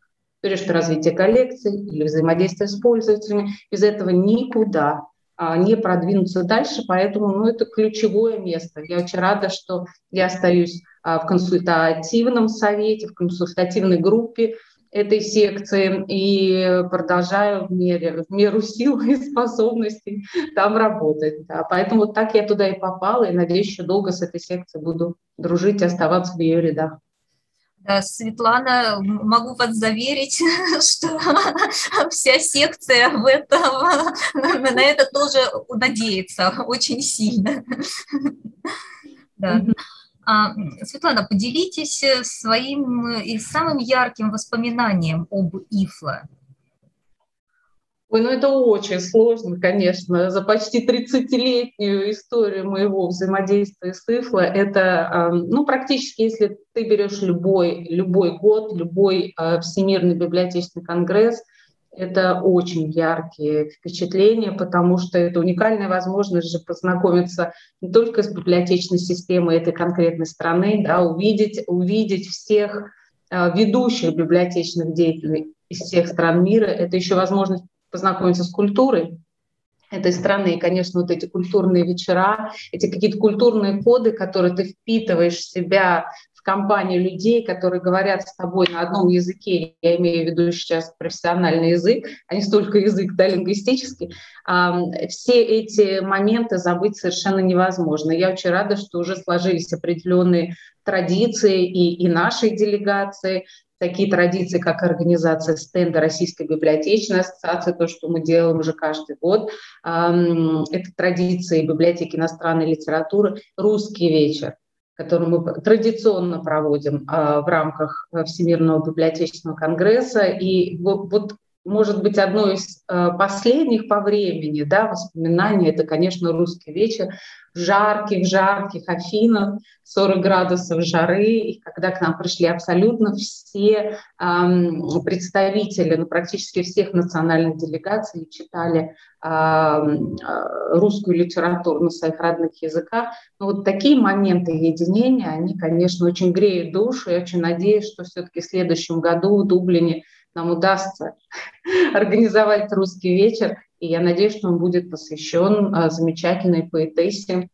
Прежде 0.42 0.64
что 0.64 0.74
развитие 0.74 1.14
коллекций 1.14 1.72
или 1.72 2.04
взаимодействие 2.04 2.68
с 2.68 2.78
пользователями, 2.78 3.50
без 3.70 3.82
этого 3.82 4.10
никуда 4.10 5.06
а, 5.36 5.56
не 5.56 5.76
продвинуться 5.76 6.42
дальше, 6.42 6.82
поэтому 6.86 7.28
ну, 7.28 7.46
это 7.46 7.64
ключевое 7.64 8.38
место. 8.38 8.82
Я 8.82 8.98
очень 8.98 9.18
рада, 9.18 9.48
что 9.48 9.86
я 10.10 10.26
остаюсь 10.26 10.82
а, 11.02 11.20
в 11.20 11.26
консультативном 11.26 12.48
совете, 12.48 13.06
в 13.06 13.14
консультативной 13.14 13.98
группе, 13.98 14.56
этой 14.92 15.22
секции 15.22 16.04
и 16.06 16.86
продолжаю 16.90 17.66
в, 17.66 17.72
мере, 17.72 18.24
в 18.28 18.30
меру 18.30 18.60
сил 18.60 19.00
и 19.00 19.16
способностей 19.16 20.24
там 20.54 20.76
работать. 20.76 21.46
Да. 21.46 21.64
Поэтому 21.68 22.02
вот 22.02 22.14
так 22.14 22.34
я 22.34 22.46
туда 22.46 22.68
и 22.68 22.78
попала, 22.78 23.24
и 23.24 23.34
надеюсь, 23.34 23.68
еще 23.68 23.84
долго 23.84 24.12
с 24.12 24.20
этой 24.20 24.38
секцией 24.38 24.84
буду 24.84 25.16
дружить 25.38 25.80
и 25.80 25.84
оставаться 25.86 26.34
в 26.34 26.40
ее 26.40 26.60
рядах. 26.60 26.98
Да, 27.84 28.00
Светлана, 28.00 28.98
могу 29.00 29.56
вас 29.56 29.74
заверить, 29.74 30.36
что 30.80 31.18
вся 32.10 32.38
секция 32.38 33.08
в 33.10 33.26
этом, 33.26 33.60
на 34.34 34.80
это 34.80 35.06
тоже 35.12 35.38
надеется 35.68 36.50
очень 36.66 37.02
сильно. 37.02 37.64
Да. 39.36 39.64
А, 40.24 40.54
Светлана, 40.84 41.24
поделитесь 41.24 42.04
своим 42.22 43.10
и 43.20 43.38
самым 43.38 43.78
ярким 43.78 44.30
воспоминанием 44.30 45.26
об 45.30 45.56
ИФЛА. 45.70 46.28
Ой, 48.12 48.20
ну 48.20 48.28
это 48.28 48.50
очень 48.50 49.00
сложно, 49.00 49.58
конечно. 49.58 50.28
За 50.28 50.42
почти 50.42 50.86
30-летнюю 50.86 52.10
историю 52.10 52.70
моего 52.70 53.06
взаимодействия 53.06 53.94
с 53.94 54.06
ИФЛА, 54.06 54.42
это, 54.42 55.30
ну, 55.32 55.64
практически, 55.64 56.20
если 56.20 56.58
ты 56.74 56.86
берешь 56.86 57.22
любой, 57.22 57.86
любой 57.88 58.36
год, 58.36 58.76
любой 58.76 59.32
э, 59.34 59.60
Всемирный 59.60 60.14
библиотечный 60.14 60.82
конгресс, 60.82 61.42
это 61.90 62.42
очень 62.42 62.90
яркие 62.90 63.70
впечатления, 63.70 64.52
потому 64.52 64.98
что 64.98 65.16
это 65.16 65.40
уникальная 65.40 65.88
возможность 65.88 66.52
же 66.52 66.58
познакомиться 66.58 67.54
не 67.80 67.90
только 67.90 68.22
с 68.22 68.30
библиотечной 68.30 68.98
системой 68.98 69.56
этой 69.56 69.72
конкретной 69.72 70.26
страны, 70.26 70.84
да, 70.84 71.00
увидеть, 71.00 71.62
увидеть 71.66 72.26
всех 72.26 72.90
э, 73.30 73.56
ведущих 73.56 74.14
библиотечных 74.14 74.92
деятелей 74.92 75.54
из 75.70 75.78
всех 75.78 76.08
стран 76.08 76.44
мира. 76.44 76.66
Это 76.66 76.96
еще 76.96 77.14
возможность 77.14 77.64
познакомиться 77.92 78.42
с 78.42 78.50
культурой 78.50 79.18
этой 79.90 80.12
страны. 80.12 80.54
И, 80.54 80.58
конечно, 80.58 81.02
вот 81.02 81.10
эти 81.10 81.26
культурные 81.26 81.84
вечера, 81.84 82.52
эти 82.72 82.90
какие-то 82.90 83.18
культурные 83.18 83.82
коды, 83.82 84.12
которые 84.12 84.54
ты 84.54 84.64
впитываешь 84.64 85.36
в 85.36 85.50
себя 85.50 86.06
компанию 86.42 87.00
людей, 87.00 87.44
которые 87.44 87.80
говорят 87.80 88.22
с 88.22 88.34
тобой 88.34 88.66
на 88.68 88.80
одном 88.80 89.08
языке, 89.08 89.74
я 89.80 89.96
имею 89.96 90.24
в 90.24 90.30
виду 90.30 90.52
сейчас 90.52 90.92
профессиональный 90.98 91.70
язык, 91.70 92.06
а 92.26 92.34
не 92.34 92.42
столько 92.42 92.78
язык 92.78 93.12
да, 93.14 93.28
лингвистический, 93.28 94.12
все 95.08 95.42
эти 95.42 96.00
моменты 96.00 96.58
забыть 96.58 96.96
совершенно 96.96 97.38
невозможно. 97.38 98.10
Я 98.10 98.30
очень 98.30 98.50
рада, 98.50 98.76
что 98.76 98.98
уже 98.98 99.16
сложились 99.16 99.72
определенные 99.72 100.54
традиции 100.84 101.64
и, 101.64 101.94
и 101.94 102.08
нашей 102.08 102.56
делегации, 102.56 103.46
такие 103.82 104.08
традиции, 104.08 104.60
как 104.60 104.84
организация 104.84 105.56
стенда 105.56 105.98
Российской 105.98 106.46
библиотечной 106.46 107.20
ассоциации, 107.20 107.72
то, 107.72 107.88
что 107.88 108.08
мы 108.08 108.22
делаем 108.22 108.58
уже 108.58 108.74
каждый 108.74 109.16
год. 109.20 109.50
Это 109.82 110.88
традиции 110.96 111.66
библиотеки 111.66 112.14
иностранной 112.14 112.66
литературы 112.66 113.40
«Русский 113.56 114.08
вечер» 114.08 114.54
который 114.94 115.26
мы 115.26 115.42
традиционно 115.62 116.44
проводим 116.44 117.04
а, 117.08 117.40
в 117.40 117.46
рамках 117.48 118.06
э, 118.12 118.24
Всемирного 118.24 118.86
библиотечного 118.86 119.56
конгресса. 119.56 120.26
И 120.26 120.76
вот, 120.76 121.32
может 121.64 122.02
быть, 122.02 122.18
одно 122.18 122.50
из 122.50 122.82
э, 122.88 123.08
последних 123.18 123.88
по 123.88 124.00
времени 124.00 124.62
да, 124.62 124.88
воспоминаний, 124.88 125.68
это, 125.68 125.84
конечно, 125.84 126.32
русский 126.32 126.72
вечер 126.72 127.10
жарких, 127.54 128.26
жарких 128.26 128.88
Афинах, 128.88 129.58
40 129.84 130.20
градусов 130.22 130.82
жары, 130.82 131.24
и 131.24 131.60
когда 131.60 131.90
к 131.90 132.00
нам 132.00 132.16
пришли 132.16 132.46
абсолютно 132.46 133.14
все 133.14 133.98
эм, 134.18 135.02
представители, 135.04 135.96
ну, 135.96 136.06
практически 136.06 136.62
всех 136.62 136.94
национальных 136.94 137.58
делегаций, 137.58 138.26
читали 138.30 138.94
эм, 139.22 140.16
русскую 140.70 141.18
литературу 141.18 141.84
на 141.84 141.90
своих 141.90 142.18
родных 142.20 142.62
языках. 142.62 143.10
Но 143.38 143.46
вот 143.46 143.64
такие 143.64 144.00
моменты 144.00 144.52
единения, 144.52 145.28
они, 145.28 145.58
конечно, 145.58 146.06
очень 146.06 146.32
греют 146.32 146.72
душу. 146.72 147.10
Я 147.10 147.18
очень 147.18 147.40
надеюсь, 147.40 147.92
что 147.92 148.04
все-таки 148.04 148.40
в 148.40 148.46
следующем 148.46 149.00
году 149.00 149.42
в 149.42 149.46
Дублине 149.46 150.04
нам 150.34 150.50
удастся 150.50 151.14
организовать 151.94 152.72
русский 152.72 153.14
вечер. 153.14 153.58
И 153.78 153.88
я 153.88 154.00
надеюсь, 154.00 154.36
что 154.36 154.48
он 154.48 154.58
будет 154.58 154.90
посвящен 154.90 155.74
а, 155.74 155.90
замечательной 155.90 156.68
поэтессе 156.68 157.48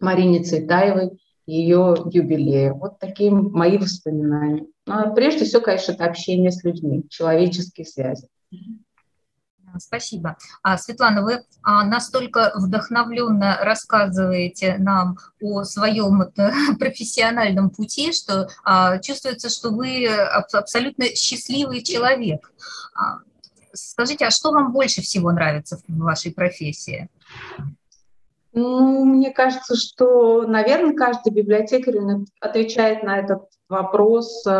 Марине 0.00 0.42
Цветаевой, 0.42 1.20
ее 1.46 1.96
юбилею. 2.10 2.76
Вот 2.76 2.98
такие 2.98 3.30
мои 3.30 3.78
воспоминания. 3.78 4.66
Ну, 4.86 4.94
а 4.94 5.10
прежде 5.10 5.44
всего, 5.44 5.62
конечно, 5.62 5.92
это 5.92 6.04
общение 6.04 6.50
с 6.50 6.64
людьми, 6.64 7.04
человеческие 7.08 7.86
связи. 7.86 8.28
Спасибо. 9.78 10.36
А, 10.62 10.78
Светлана, 10.78 11.22
вы 11.22 11.42
а, 11.62 11.84
настолько 11.84 12.52
вдохновленно 12.54 13.58
рассказываете 13.62 14.76
нам 14.78 15.18
о 15.40 15.64
своем 15.64 16.30
профессиональном 16.78 17.70
пути, 17.70 18.12
что 18.12 18.48
а, 18.64 18.98
чувствуется, 18.98 19.48
что 19.48 19.70
вы 19.70 20.06
абсолютно 20.06 21.06
счастливый 21.14 21.82
человек. 21.82 22.52
А, 22.94 23.18
скажите, 23.72 24.26
а 24.26 24.30
что 24.30 24.52
вам 24.52 24.72
больше 24.72 25.02
всего 25.02 25.32
нравится 25.32 25.80
в 25.88 25.98
вашей 25.98 26.32
профессии? 26.32 27.08
Ну, 28.54 29.04
мне 29.06 29.30
кажется, 29.30 29.76
что, 29.76 30.42
наверное, 30.42 30.94
каждый 30.94 31.32
библиотекарь 31.32 31.96
отвечает 32.38 33.02
на 33.02 33.18
этот 33.18 33.44
вопрос 33.72 34.44
э, 34.46 34.50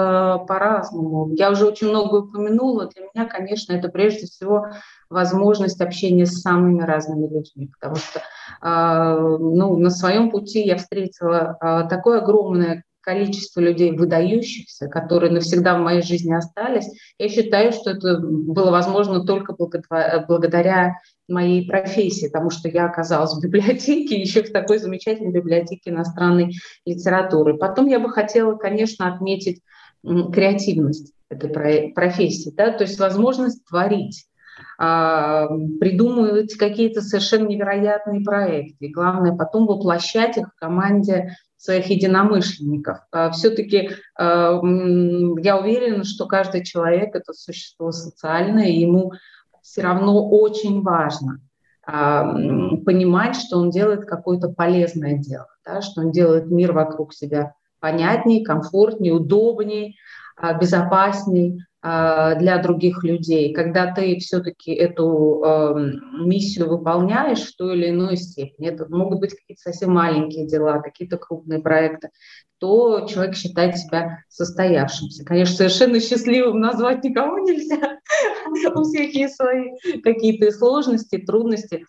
по-разному. 0.48 1.30
Я 1.34 1.50
уже 1.50 1.66
очень 1.66 1.88
много 1.88 2.24
упомянула. 2.24 2.86
Для 2.86 3.02
меня, 3.02 3.28
конечно, 3.28 3.74
это 3.74 3.90
прежде 3.90 4.26
всего 4.26 4.68
возможность 5.12 5.80
общения 5.80 6.26
с 6.26 6.40
самыми 6.40 6.82
разными 6.82 7.28
людьми, 7.28 7.70
потому 7.78 7.96
что 7.96 8.20
э, 8.20 9.38
ну, 9.38 9.76
на 9.76 9.90
своем 9.90 10.30
пути 10.30 10.62
я 10.64 10.76
встретила 10.76 11.56
э, 11.60 11.88
такое 11.88 12.20
огромное 12.20 12.84
количество 13.02 13.60
людей 13.60 13.92
выдающихся, 13.92 14.88
которые 14.88 15.32
навсегда 15.32 15.76
в 15.76 15.80
моей 15.80 16.02
жизни 16.02 16.32
остались. 16.32 16.88
Я 17.18 17.28
считаю, 17.28 17.72
что 17.72 17.90
это 17.90 18.20
было 18.20 18.70
возможно 18.70 19.24
только 19.24 19.54
благодаря 19.54 20.94
моей 21.28 21.66
профессии, 21.66 22.28
потому 22.28 22.50
что 22.50 22.68
я 22.68 22.86
оказалась 22.86 23.34
в 23.34 23.42
библиотеке, 23.42 24.16
еще 24.20 24.42
в 24.42 24.52
такой 24.52 24.78
замечательной 24.78 25.32
библиотеке 25.32 25.90
иностранной 25.90 26.54
литературы. 26.86 27.58
Потом 27.58 27.86
я 27.86 27.98
бы 27.98 28.08
хотела, 28.08 28.54
конечно, 28.54 29.12
отметить 29.12 29.60
креативность 30.02 31.12
этой 31.28 31.92
профессии, 31.92 32.52
да, 32.56 32.72
то 32.72 32.84
есть 32.84 32.98
возможность 32.98 33.64
творить, 33.64 34.26
а, 34.26 34.31
придумывать 34.78 36.54
какие-то 36.56 37.00
совершенно 37.00 37.46
невероятные 37.46 38.22
проекты. 38.22 38.86
И 38.86 38.92
главное, 38.92 39.36
потом 39.36 39.66
воплощать 39.66 40.38
их 40.38 40.48
в 40.48 40.58
команде 40.58 41.36
своих 41.62 41.86
единомышленников. 41.86 42.98
А 43.12 43.30
Все-таки 43.30 43.90
а, 44.18 44.60
я 45.40 45.58
уверена, 45.58 46.02
что 46.02 46.26
каждый 46.26 46.64
человек– 46.64 47.10
это 47.14 47.32
существо 47.32 47.92
социальное, 47.92 48.66
и 48.66 48.80
ему 48.80 49.12
все 49.62 49.82
равно 49.82 50.28
очень 50.28 50.82
важно 50.82 51.40
понимать, 51.84 53.34
что 53.34 53.58
он 53.58 53.70
делает 53.70 54.04
какое-то 54.04 54.48
полезное 54.48 55.18
дело, 55.18 55.48
да, 55.64 55.82
что 55.82 56.02
он 56.02 56.12
делает 56.12 56.46
мир 56.46 56.72
вокруг 56.72 57.12
себя 57.12 57.54
понятнее, 57.80 58.44
комфортнее, 58.44 59.12
удобнее, 59.12 59.94
безопаснее, 60.60 61.58
а, 61.58 61.71
для 62.38 62.58
других 62.58 63.02
людей, 63.02 63.52
когда 63.52 63.92
ты 63.92 64.16
все-таки 64.20 64.72
эту 64.72 65.42
э, 65.44 65.92
миссию 66.24 66.68
выполняешь 66.68 67.42
в 67.42 67.56
той 67.56 67.76
или 67.76 67.90
иной 67.90 68.16
степени, 68.16 68.68
это 68.68 68.86
могут 68.88 69.18
быть 69.18 69.34
какие-то 69.34 69.62
совсем 69.62 69.92
маленькие 69.92 70.46
дела, 70.46 70.78
какие-то 70.78 71.18
крупные 71.18 71.58
проекты, 71.58 72.10
то 72.58 73.08
человек 73.08 73.34
считает 73.34 73.76
себя 73.76 74.20
состоявшимся. 74.28 75.24
Конечно, 75.24 75.56
совершенно 75.56 75.98
счастливым 75.98 76.60
назвать 76.60 77.02
никого 77.02 77.40
нельзя, 77.40 77.98
у 78.76 78.82
всех 78.84 79.12
есть 79.14 79.34
свои 79.34 79.70
какие-то 80.04 80.52
сложности, 80.52 81.18
трудности. 81.18 81.84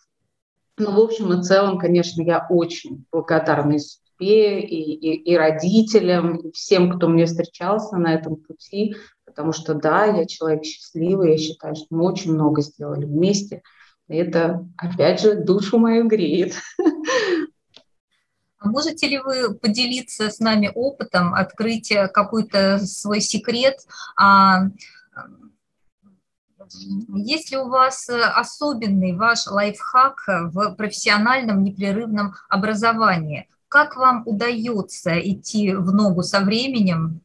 Но 0.76 0.90
в 0.90 0.98
общем 0.98 1.32
и 1.38 1.42
целом, 1.44 1.78
конечно, 1.78 2.20
я 2.22 2.44
очень 2.50 3.04
благодарна 3.12 3.76
и, 4.18 4.60
и, 4.60 5.14
и 5.32 5.36
родителям, 5.36 6.36
и 6.36 6.52
всем, 6.52 6.90
кто 6.90 7.08
мне 7.08 7.26
встречался 7.26 7.96
на 7.96 8.14
этом 8.14 8.36
пути, 8.36 8.96
потому 9.34 9.52
что 9.52 9.74
да, 9.74 10.04
я 10.04 10.26
человек 10.26 10.64
счастливый, 10.64 11.32
я 11.32 11.38
считаю, 11.38 11.74
что 11.74 11.86
мы 11.90 12.04
очень 12.04 12.32
много 12.32 12.62
сделали 12.62 13.04
вместе. 13.04 13.62
И 14.06 14.14
это, 14.14 14.64
опять 14.76 15.20
же, 15.20 15.34
душу 15.34 15.78
мою 15.78 16.06
греет. 16.06 16.54
А 18.58 18.68
можете 18.68 19.08
ли 19.08 19.18
вы 19.18 19.54
поделиться 19.54 20.30
с 20.30 20.38
нами 20.38 20.70
опытом, 20.72 21.34
открыть 21.34 21.92
какой-то 22.12 22.78
свой 22.78 23.20
секрет? 23.20 23.80
А, 24.16 24.68
есть 27.08 27.50
ли 27.50 27.58
у 27.58 27.68
вас 27.68 28.08
особенный 28.08 29.16
ваш 29.16 29.48
лайфхак 29.48 30.22
в 30.26 30.76
профессиональном 30.76 31.64
непрерывном 31.64 32.36
образовании? 32.48 33.48
Как 33.68 33.96
вам 33.96 34.22
удается 34.26 35.18
идти 35.18 35.74
в 35.74 35.92
ногу 35.92 36.22
со 36.22 36.40
временем 36.40 37.20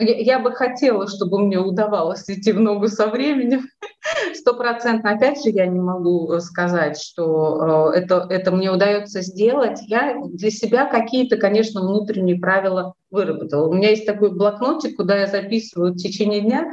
я 0.00 0.38
бы 0.38 0.52
хотела, 0.52 1.06
чтобы 1.06 1.38
мне 1.40 1.58
удавалось 1.58 2.28
идти 2.28 2.52
в 2.52 2.60
ногу 2.60 2.88
со 2.88 3.08
временем. 3.08 3.68
Стопроцентно, 4.34 5.12
опять 5.12 5.42
же, 5.42 5.50
я 5.50 5.66
не 5.66 5.78
могу 5.78 6.38
сказать, 6.40 7.00
что 7.00 7.92
э, 7.94 7.98
это, 7.98 8.26
это 8.28 8.50
мне 8.50 8.70
удается 8.70 9.20
сделать. 9.22 9.80
Я 9.86 10.16
для 10.24 10.50
себя 10.50 10.86
какие-то, 10.86 11.36
конечно, 11.36 11.82
внутренние 11.82 12.38
правила 12.38 12.94
выработала. 13.10 13.68
У 13.68 13.74
меня 13.74 13.90
есть 13.90 14.06
такой 14.06 14.30
блокнотик, 14.30 14.96
куда 14.96 15.18
я 15.18 15.26
записываю 15.26 15.92
в 15.92 15.96
течение 15.96 16.40
дня 16.40 16.70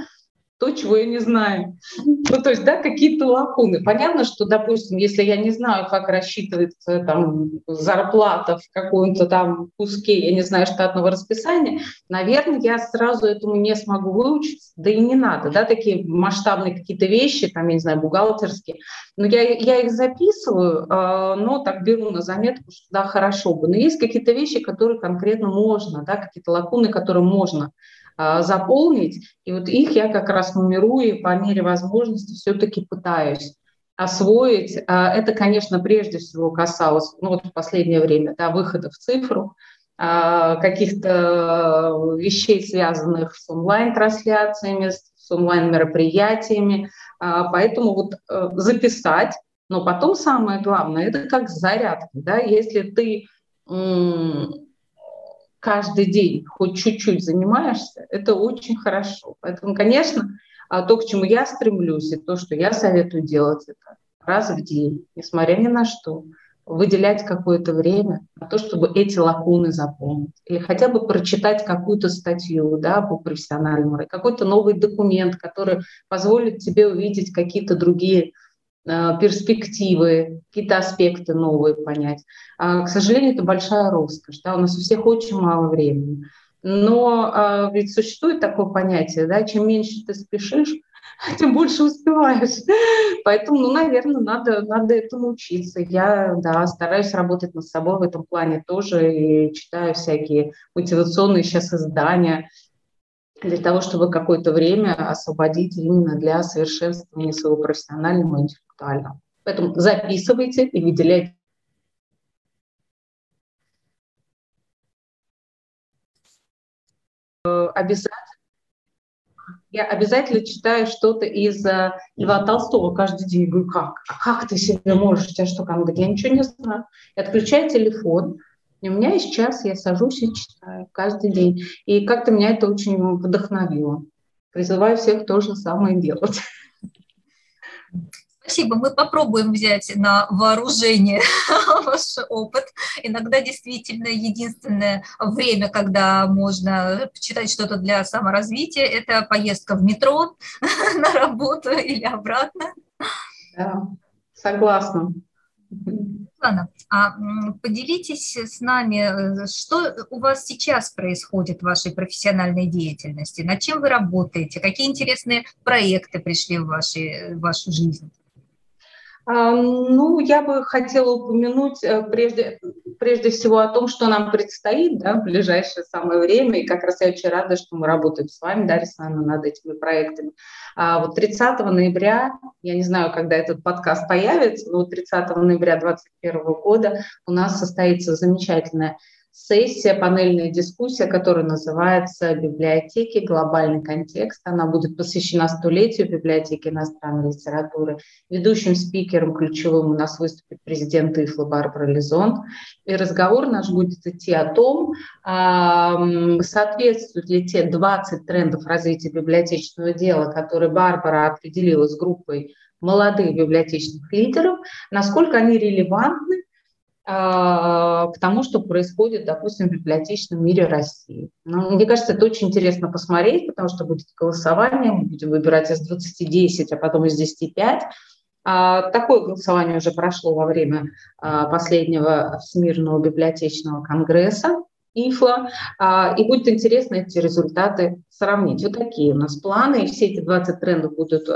то, 0.59 0.71
чего 0.71 0.97
я 0.97 1.05
не 1.05 1.19
знаю. 1.19 1.77
Ну, 2.05 2.41
то 2.41 2.49
есть, 2.49 2.63
да, 2.63 2.81
какие-то 2.81 3.27
лакуны. 3.27 3.83
Понятно, 3.83 4.23
что, 4.23 4.45
допустим, 4.45 4.97
если 4.97 5.23
я 5.23 5.37
не 5.37 5.51
знаю, 5.51 5.87
как 5.87 6.09
рассчитывается 6.09 7.03
там 7.05 7.51
зарплата 7.67 8.57
в 8.57 8.63
каком-то 8.73 9.27
там 9.27 9.69
куске, 9.77 10.19
я 10.29 10.33
не 10.33 10.41
знаю, 10.41 10.65
штатного 10.65 11.11
расписания, 11.11 11.81
наверное, 12.09 12.59
я 12.59 12.79
сразу 12.79 13.27
этому 13.27 13.55
не 13.55 13.75
смогу 13.75 14.11
выучиться, 14.11 14.73
да 14.75 14.89
и 14.89 14.99
не 14.99 15.15
надо, 15.15 15.51
да, 15.51 15.63
такие 15.63 16.03
масштабные 16.05 16.75
какие-то 16.75 17.05
вещи, 17.05 17.47
там, 17.47 17.67
я 17.67 17.73
не 17.75 17.79
знаю, 17.79 17.99
бухгалтерские. 17.99 18.77
Но 19.15 19.25
я, 19.25 19.41
я 19.41 19.77
их 19.81 19.91
записываю, 19.91 20.85
э, 20.85 21.35
но 21.35 21.63
так 21.63 21.83
беру 21.83 22.09
на 22.09 22.21
заметку, 22.21 22.71
что 22.71 22.87
да, 22.91 23.03
хорошо 23.03 23.53
бы. 23.53 23.67
Но 23.67 23.75
есть 23.75 23.99
какие-то 23.99 24.31
вещи, 24.31 24.59
которые 24.59 24.99
конкретно 24.99 25.49
можно, 25.49 26.03
да, 26.03 26.15
какие-то 26.17 26.51
лакуны, 26.51 26.89
которые 26.89 27.23
можно 27.23 27.71
заполнить. 28.17 29.23
И 29.45 29.51
вот 29.51 29.69
их 29.69 29.91
я 29.91 30.11
как 30.11 30.29
раз 30.29 30.55
нумерую 30.55 31.07
и 31.07 31.21
по 31.21 31.35
мере 31.35 31.61
возможности 31.61 32.33
все-таки 32.33 32.85
пытаюсь 32.89 33.55
освоить. 33.97 34.77
А, 34.87 35.13
это, 35.13 35.33
конечно, 35.33 35.79
прежде 35.79 36.19
всего 36.19 36.51
касалось, 36.51 37.13
ну 37.19 37.29
вот 37.29 37.45
в 37.45 37.51
последнее 37.51 37.99
время, 37.99 38.35
да, 38.37 38.51
выхода 38.51 38.89
в 38.89 38.93
цифру, 38.93 39.55
а, 39.97 40.55
каких-то 40.57 42.15
вещей, 42.17 42.65
связанных 42.65 43.35
с 43.35 43.49
онлайн-трансляциями, 43.49 44.89
с 44.89 45.31
онлайн-мероприятиями. 45.31 46.89
Поэтому 47.19 47.95
вот 47.95 48.13
э, 48.13 48.49
записать, 48.53 49.33
но 49.67 49.83
потом 49.83 50.15
самое 50.15 50.61
главное, 50.61 51.07
это 51.07 51.27
как 51.27 51.49
зарядка. 51.49 52.07
Да? 52.13 52.37
Если 52.37 52.83
ты 52.83 53.25
каждый 55.59 56.05
день 56.05 56.45
хоть 56.45 56.77
чуть-чуть 56.77 57.23
занимаешься, 57.23 58.05
это 58.09 58.35
очень 58.35 58.77
хорошо. 58.77 59.35
Поэтому, 59.39 59.75
конечно, 59.75 60.39
а, 60.69 60.83
то, 60.83 60.97
к 60.97 61.05
чему 61.05 61.23
я 61.23 61.45
стремлюсь, 61.45 62.11
и 62.11 62.17
то, 62.17 62.35
что 62.35 62.55
я 62.55 62.71
советую 62.73 63.23
делать, 63.23 63.63
это 63.67 63.97
раз 64.25 64.49
в 64.49 64.61
день, 64.61 65.05
несмотря 65.15 65.55
ни 65.57 65.67
на 65.67 65.85
что, 65.85 66.25
выделять 66.65 67.25
какое-то 67.25 67.73
время 67.73 68.27
на 68.35 68.47
то, 68.47 68.57
чтобы 68.57 68.91
эти 68.93 69.17
лакуны 69.17 69.71
заполнить. 69.71 70.35
Или 70.45 70.59
хотя 70.59 70.89
бы 70.89 71.07
прочитать 71.07 71.63
какую-то 71.63 72.09
статью 72.09 72.77
да, 72.77 73.01
по 73.01 73.17
профессиональному, 73.17 74.05
какой-то 74.07 74.43
новый 74.43 74.73
документ, 74.73 75.37
который 75.37 75.79
позволит 76.09 76.57
тебе 76.57 76.87
увидеть 76.87 77.31
какие-то 77.31 77.75
другие 77.77 78.33
перспективы, 78.87 80.41
какие-то 80.49 80.77
аспекты 80.77 81.33
новые 81.33 81.75
понять. 81.75 82.23
А, 82.57 82.83
к 82.83 82.89
сожалению, 82.89 83.33
это 83.33 83.43
большая 83.43 83.91
роскошь. 83.91 84.39
Да? 84.43 84.55
У 84.55 84.59
нас 84.59 84.77
у 84.77 84.79
всех 84.79 85.05
очень 85.05 85.37
мало 85.37 85.67
времени. 85.67 86.23
Но 86.63 87.31
а, 87.33 87.69
ведь 87.73 87.93
существует 87.93 88.39
такое 88.39 88.67
понятие, 88.67 89.27
да, 89.27 89.43
чем 89.43 89.67
меньше 89.67 90.05
ты 90.05 90.13
спешишь, 90.13 90.73
тем 91.39 91.53
больше 91.53 91.83
успеваешь. 91.83 92.63
Поэтому, 93.23 93.59
ну, 93.59 93.71
наверное, 93.71 94.21
надо, 94.21 94.61
надо 94.61 94.95
этому 94.95 95.29
учиться. 95.29 95.79
Я, 95.81 96.35
да, 96.37 96.65
стараюсь 96.67 97.13
работать 97.13 97.53
над 97.53 97.65
собой 97.65 97.97
в 97.97 98.01
этом 98.01 98.25
плане 98.25 98.63
тоже 98.65 99.13
и 99.13 99.53
читаю 99.53 99.93
всякие 99.93 100.53
мотивационные 100.75 101.43
сейчас 101.43 101.73
издания, 101.73 102.49
для 103.41 103.57
того, 103.57 103.81
чтобы 103.81 104.09
какое-то 104.09 104.51
время 104.51 104.93
освободить 104.93 105.77
именно 105.77 106.15
для 106.15 106.43
совершенствования 106.43 107.31
своего 107.31 107.57
профессионального 107.57 108.37
и 108.37 108.41
интеллектуального. 108.41 109.19
Поэтому 109.43 109.75
записывайте 109.75 110.65
и 110.65 110.83
выделяйте 110.83 111.33
обязательно 117.43 118.27
я 119.69 119.83
обязательно 119.83 120.45
читаю 120.45 120.87
что-то 120.87 121.25
из 121.25 121.65
э, 121.65 121.91
Льва 122.15 122.43
Толстого 122.45 122.95
каждый 122.95 123.27
день. 123.27 123.49
Говорю, 123.49 123.69
как? 123.69 123.95
А 124.07 124.17
как 124.23 124.47
ты 124.47 124.57
себе 124.57 124.93
можешь? 124.95 125.27
У 125.27 125.33
тебя 125.33 125.45
что? 125.45 125.63
Он 125.63 125.81
говорит, 125.81 125.99
я 125.99 126.07
ничего 126.07 126.33
не 126.33 126.43
знаю. 126.43 126.85
И 127.15 127.19
отключаю 127.19 127.69
телефон, 127.69 128.39
и 128.81 128.89
у 128.89 128.93
меня 128.93 129.13
есть 129.13 129.33
час, 129.33 129.65
я 129.65 129.75
сажусь 129.75 130.21
и 130.21 130.33
читаю 130.33 130.87
каждый 130.91 131.31
день. 131.31 131.61
И 131.85 132.05
как-то 132.05 132.31
меня 132.31 132.51
это 132.51 132.67
очень 132.67 132.97
вдохновило. 133.17 134.03
Призываю 134.51 134.97
всех 134.97 135.25
то 135.25 135.41
же 135.41 135.55
самое 135.55 135.99
делать. 135.99 136.39
Спасибо, 138.39 138.77
мы 138.77 138.91
попробуем 138.91 139.51
взять 139.51 139.91
на 139.95 140.25
вооружение 140.29 141.21
ваш 141.85 142.15
опыт. 142.29 142.65
Иногда 143.03 143.41
действительно 143.41 144.07
единственное 144.07 145.03
время, 145.19 145.67
когда 145.67 146.25
можно 146.27 147.09
читать 147.19 147.51
что-то 147.51 147.75
для 147.75 148.05
саморазвития, 148.05 148.85
это 148.85 149.23
поездка 149.23 149.75
в 149.75 149.83
метро 149.83 150.37
на 150.95 151.11
работу 151.11 151.71
или 151.71 152.05
обратно. 152.05 152.73
Да, 153.57 153.87
согласна. 154.33 155.11
Светлана, 155.69 156.69
а 156.89 157.15
поделитесь 157.61 158.37
с 158.37 158.61
нами, 158.61 159.43
э, 159.43 159.47
что 159.47 159.95
у 160.09 160.19
вас 160.19 160.45
сейчас 160.45 160.91
происходит 160.91 161.59
в 161.59 161.65
вашей 161.65 161.91
профессиональной 161.91 162.67
деятельности, 162.67 163.41
над 163.41 163.59
чем 163.59 163.81
вы 163.81 163.89
работаете, 163.89 164.59
какие 164.59 164.87
интересные 164.87 165.45
проекты 165.63 166.19
пришли 166.19 166.57
в, 166.59 166.65
ваши, 166.65 167.33
в 167.35 167.39
вашу 167.39 167.71
жизнь? 167.71 168.11
Ну, 169.29 170.19
я 170.19 170.41
бы 170.41 170.63
хотела 170.63 171.11
упомянуть 171.11 171.83
э, 171.83 172.01
прежде, 172.03 172.61
прежде 172.97 173.29
всего 173.29 173.57
о 173.57 173.67
том, 173.67 173.89
что 173.89 174.07
нам 174.07 174.31
предстоит 174.31 174.99
да, 174.99 175.15
в 175.15 175.23
ближайшее 175.23 175.83
самое 175.83 176.21
время. 176.21 176.61
И 176.61 176.65
как 176.65 176.81
раз 176.83 177.01
я 177.01 177.09
очень 177.09 177.27
рада, 177.27 177.57
что 177.57 177.75
мы 177.75 177.87
работаем 177.87 178.29
с 178.29 178.39
вами, 178.39 178.65
Дарья 178.65 178.83
Александровна, 178.83 179.35
над 179.35 179.45
этими 179.45 179.73
проектами. 179.73 180.31
А 180.77 180.99
вот 180.99 181.15
30 181.15 181.59
ноября, 181.59 182.39
я 182.61 182.75
не 182.75 182.83
знаю, 182.83 183.11
когда 183.11 183.35
этот 183.35 183.61
подкаст 183.63 184.07
появится, 184.07 184.71
но 184.71 184.85
30 184.85 185.35
ноября 185.35 185.75
2021 185.75 186.53
года 186.61 187.03
у 187.25 187.33
нас 187.33 187.59
состоится 187.59 188.15
замечательная 188.15 188.97
сессия, 189.37 189.93
панельная 189.93 190.49
дискуссия, 190.49 191.05
которая 191.05 191.45
называется 191.45 192.33
«Библиотеки. 192.33 193.23
Глобальный 193.23 193.83
контекст». 193.83 194.41
Она 194.43 194.65
будет 194.65 194.97
посвящена 194.97 195.47
столетию 195.47 196.09
библиотеки 196.09 196.69
иностранной 196.69 197.29
литературы. 197.29 197.97
Ведущим 198.29 198.75
спикером 198.75 199.35
ключевым 199.35 199.91
у 199.91 199.93
нас 199.93 200.19
выступит 200.19 200.57
президент 200.63 201.17
ИФЛА 201.17 201.45
Барбара 201.45 201.85
Лизон. 201.85 202.43
И 202.85 202.95
разговор 202.95 203.47
наш 203.47 203.69
будет 203.69 204.05
идти 204.05 204.33
о 204.33 204.53
том, 204.53 204.93
соответствуют 205.23 207.29
ли 207.29 207.45
те 207.45 207.63
20 207.63 208.25
трендов 208.25 208.65
развития 208.65 209.11
библиотечного 209.11 209.93
дела, 209.93 210.31
которые 210.31 210.71
Барбара 210.71 211.27
определила 211.27 211.87
с 211.87 211.95
группой 211.95 212.55
молодых 212.81 213.35
библиотечных 213.35 214.11
лидеров, 214.11 214.59
насколько 214.91 215.37
они 215.37 215.57
релевантны 215.57 216.43
к 217.07 218.13
тому, 218.19 218.43
что 218.43 218.59
происходит, 218.59 219.23
допустим, 219.23 219.69
в 219.69 219.71
библиотечном 219.71 220.43
мире 220.43 220.65
России. 220.65 221.29
Ну, 221.45 221.71
мне 221.71 221.85
кажется, 221.85 222.11
это 222.11 222.25
очень 222.25 222.49
интересно 222.49 222.91
посмотреть, 222.91 223.47
потому 223.47 223.69
что 223.69 223.85
будет 223.85 224.07
голосование, 224.19 224.91
мы 224.91 225.05
будем 225.05 225.29
выбирать 225.29 225.71
из 225.71 225.79
20 225.87 226.29
10, 226.29 226.73
а 226.73 226.75
потом 226.75 227.05
из 227.05 227.15
10 227.15 227.53
5. 227.53 227.83
А, 228.43 228.91
такое 228.91 229.21
голосование 229.21 229.77
уже 229.77 229.91
прошло 229.91 230.35
во 230.35 230.45
время 230.45 230.89
а, 231.17 231.45
последнего 231.45 232.39
Всемирного 232.39 232.99
библиотечного 232.99 233.83
конгресса 233.83 234.63
ИФЛА, 234.93 235.49
и 236.17 236.23
будет 236.23 236.47
интересно 236.47 236.95
эти 236.95 237.19
результаты 237.19 238.01
сравнить. 238.09 238.63
Вот 238.63 238.73
такие 238.73 239.13
у 239.13 239.17
нас 239.17 239.37
планы, 239.37 239.83
и 239.83 239.87
все 239.87 240.07
эти 240.07 240.21
20 240.21 240.59
трендов 240.59 240.95
будут 240.95 241.29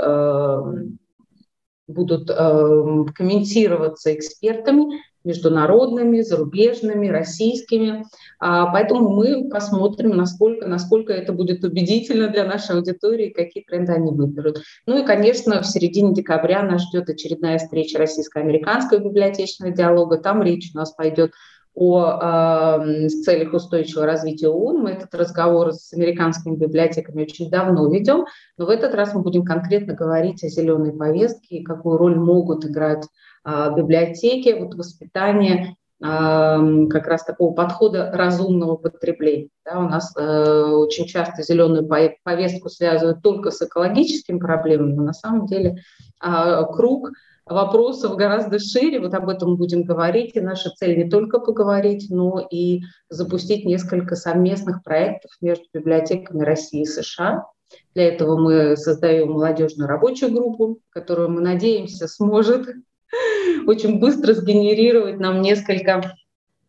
будут 1.86 2.30
э, 2.30 3.04
комментироваться 3.14 4.14
экспертами, 4.14 5.00
международными, 5.24 6.20
зарубежными, 6.20 7.08
российскими. 7.08 8.04
А, 8.38 8.66
поэтому 8.72 9.10
мы 9.10 9.48
посмотрим, 9.48 10.16
насколько, 10.16 10.66
насколько 10.66 11.12
это 11.12 11.32
будет 11.32 11.64
убедительно 11.64 12.28
для 12.28 12.44
нашей 12.44 12.76
аудитории, 12.76 13.30
какие 13.30 13.64
тренды 13.64 13.92
они 13.92 14.10
выберут. 14.10 14.62
Ну 14.86 15.02
и, 15.02 15.06
конечно, 15.06 15.62
в 15.62 15.66
середине 15.66 16.14
декабря 16.14 16.62
нас 16.62 16.82
ждет 16.88 17.08
очередная 17.08 17.58
встреча 17.58 17.98
российско-американского 17.98 18.98
библиотечного 18.98 19.72
диалога. 19.72 20.18
Там 20.18 20.42
речь 20.42 20.70
у 20.74 20.78
нас 20.78 20.92
пойдет 20.92 21.32
о 21.74 22.80
э, 22.82 23.08
целях 23.08 23.54
устойчивого 23.54 24.06
развития 24.06 24.48
ООН. 24.48 24.82
Мы 24.82 24.90
этот 24.90 25.14
разговор 25.14 25.72
с 25.72 25.92
американскими 25.92 26.56
библиотеками 26.56 27.22
очень 27.22 27.50
давно 27.50 27.90
ведем, 27.90 28.26
но 28.58 28.66
в 28.66 28.68
этот 28.68 28.94
раз 28.94 29.14
мы 29.14 29.22
будем 29.22 29.44
конкретно 29.44 29.94
говорить 29.94 30.44
о 30.44 30.48
зеленой 30.48 30.92
повестке 30.92 31.56
и 31.56 31.64
какую 31.64 31.96
роль 31.96 32.16
могут 32.16 32.66
играть 32.66 33.06
э, 33.46 33.74
библиотеки, 33.74 34.54
вот 34.58 34.74
воспитание 34.74 35.76
э, 36.02 36.86
как 36.90 37.06
раз 37.06 37.24
такого 37.24 37.54
подхода 37.54 38.10
разумного 38.12 38.76
потребления. 38.76 39.48
Да, 39.64 39.78
у 39.78 39.88
нас 39.88 40.14
э, 40.16 40.20
очень 40.22 41.06
часто 41.06 41.42
зеленую 41.42 41.88
повестку 42.22 42.68
связывают 42.68 43.22
только 43.22 43.50
с 43.50 43.62
экологическими 43.62 44.38
проблемами, 44.38 44.92
но 44.92 45.04
на 45.04 45.14
самом 45.14 45.46
деле 45.46 45.76
э, 46.22 46.62
круг 46.74 47.08
вопросов 47.52 48.16
гораздо 48.16 48.58
шире, 48.58 49.00
вот 49.00 49.14
об 49.14 49.28
этом 49.28 49.56
будем 49.56 49.82
говорить, 49.82 50.34
и 50.34 50.40
наша 50.40 50.70
цель 50.70 50.96
не 50.96 51.08
только 51.08 51.38
поговорить, 51.38 52.06
но 52.10 52.46
и 52.50 52.82
запустить 53.08 53.64
несколько 53.64 54.16
совместных 54.16 54.82
проектов 54.82 55.30
между 55.40 55.64
библиотеками 55.72 56.42
России 56.42 56.82
и 56.82 56.86
США. 56.86 57.46
Для 57.94 58.08
этого 58.08 58.38
мы 58.38 58.76
создаем 58.76 59.32
молодежную 59.32 59.88
рабочую 59.88 60.32
группу, 60.32 60.78
которую 60.90 61.30
мы 61.30 61.40
надеемся 61.40 62.08
сможет 62.08 62.68
очень 63.66 63.98
быстро 63.98 64.34
сгенерировать 64.34 65.18
нам 65.18 65.40
несколько, 65.40 66.14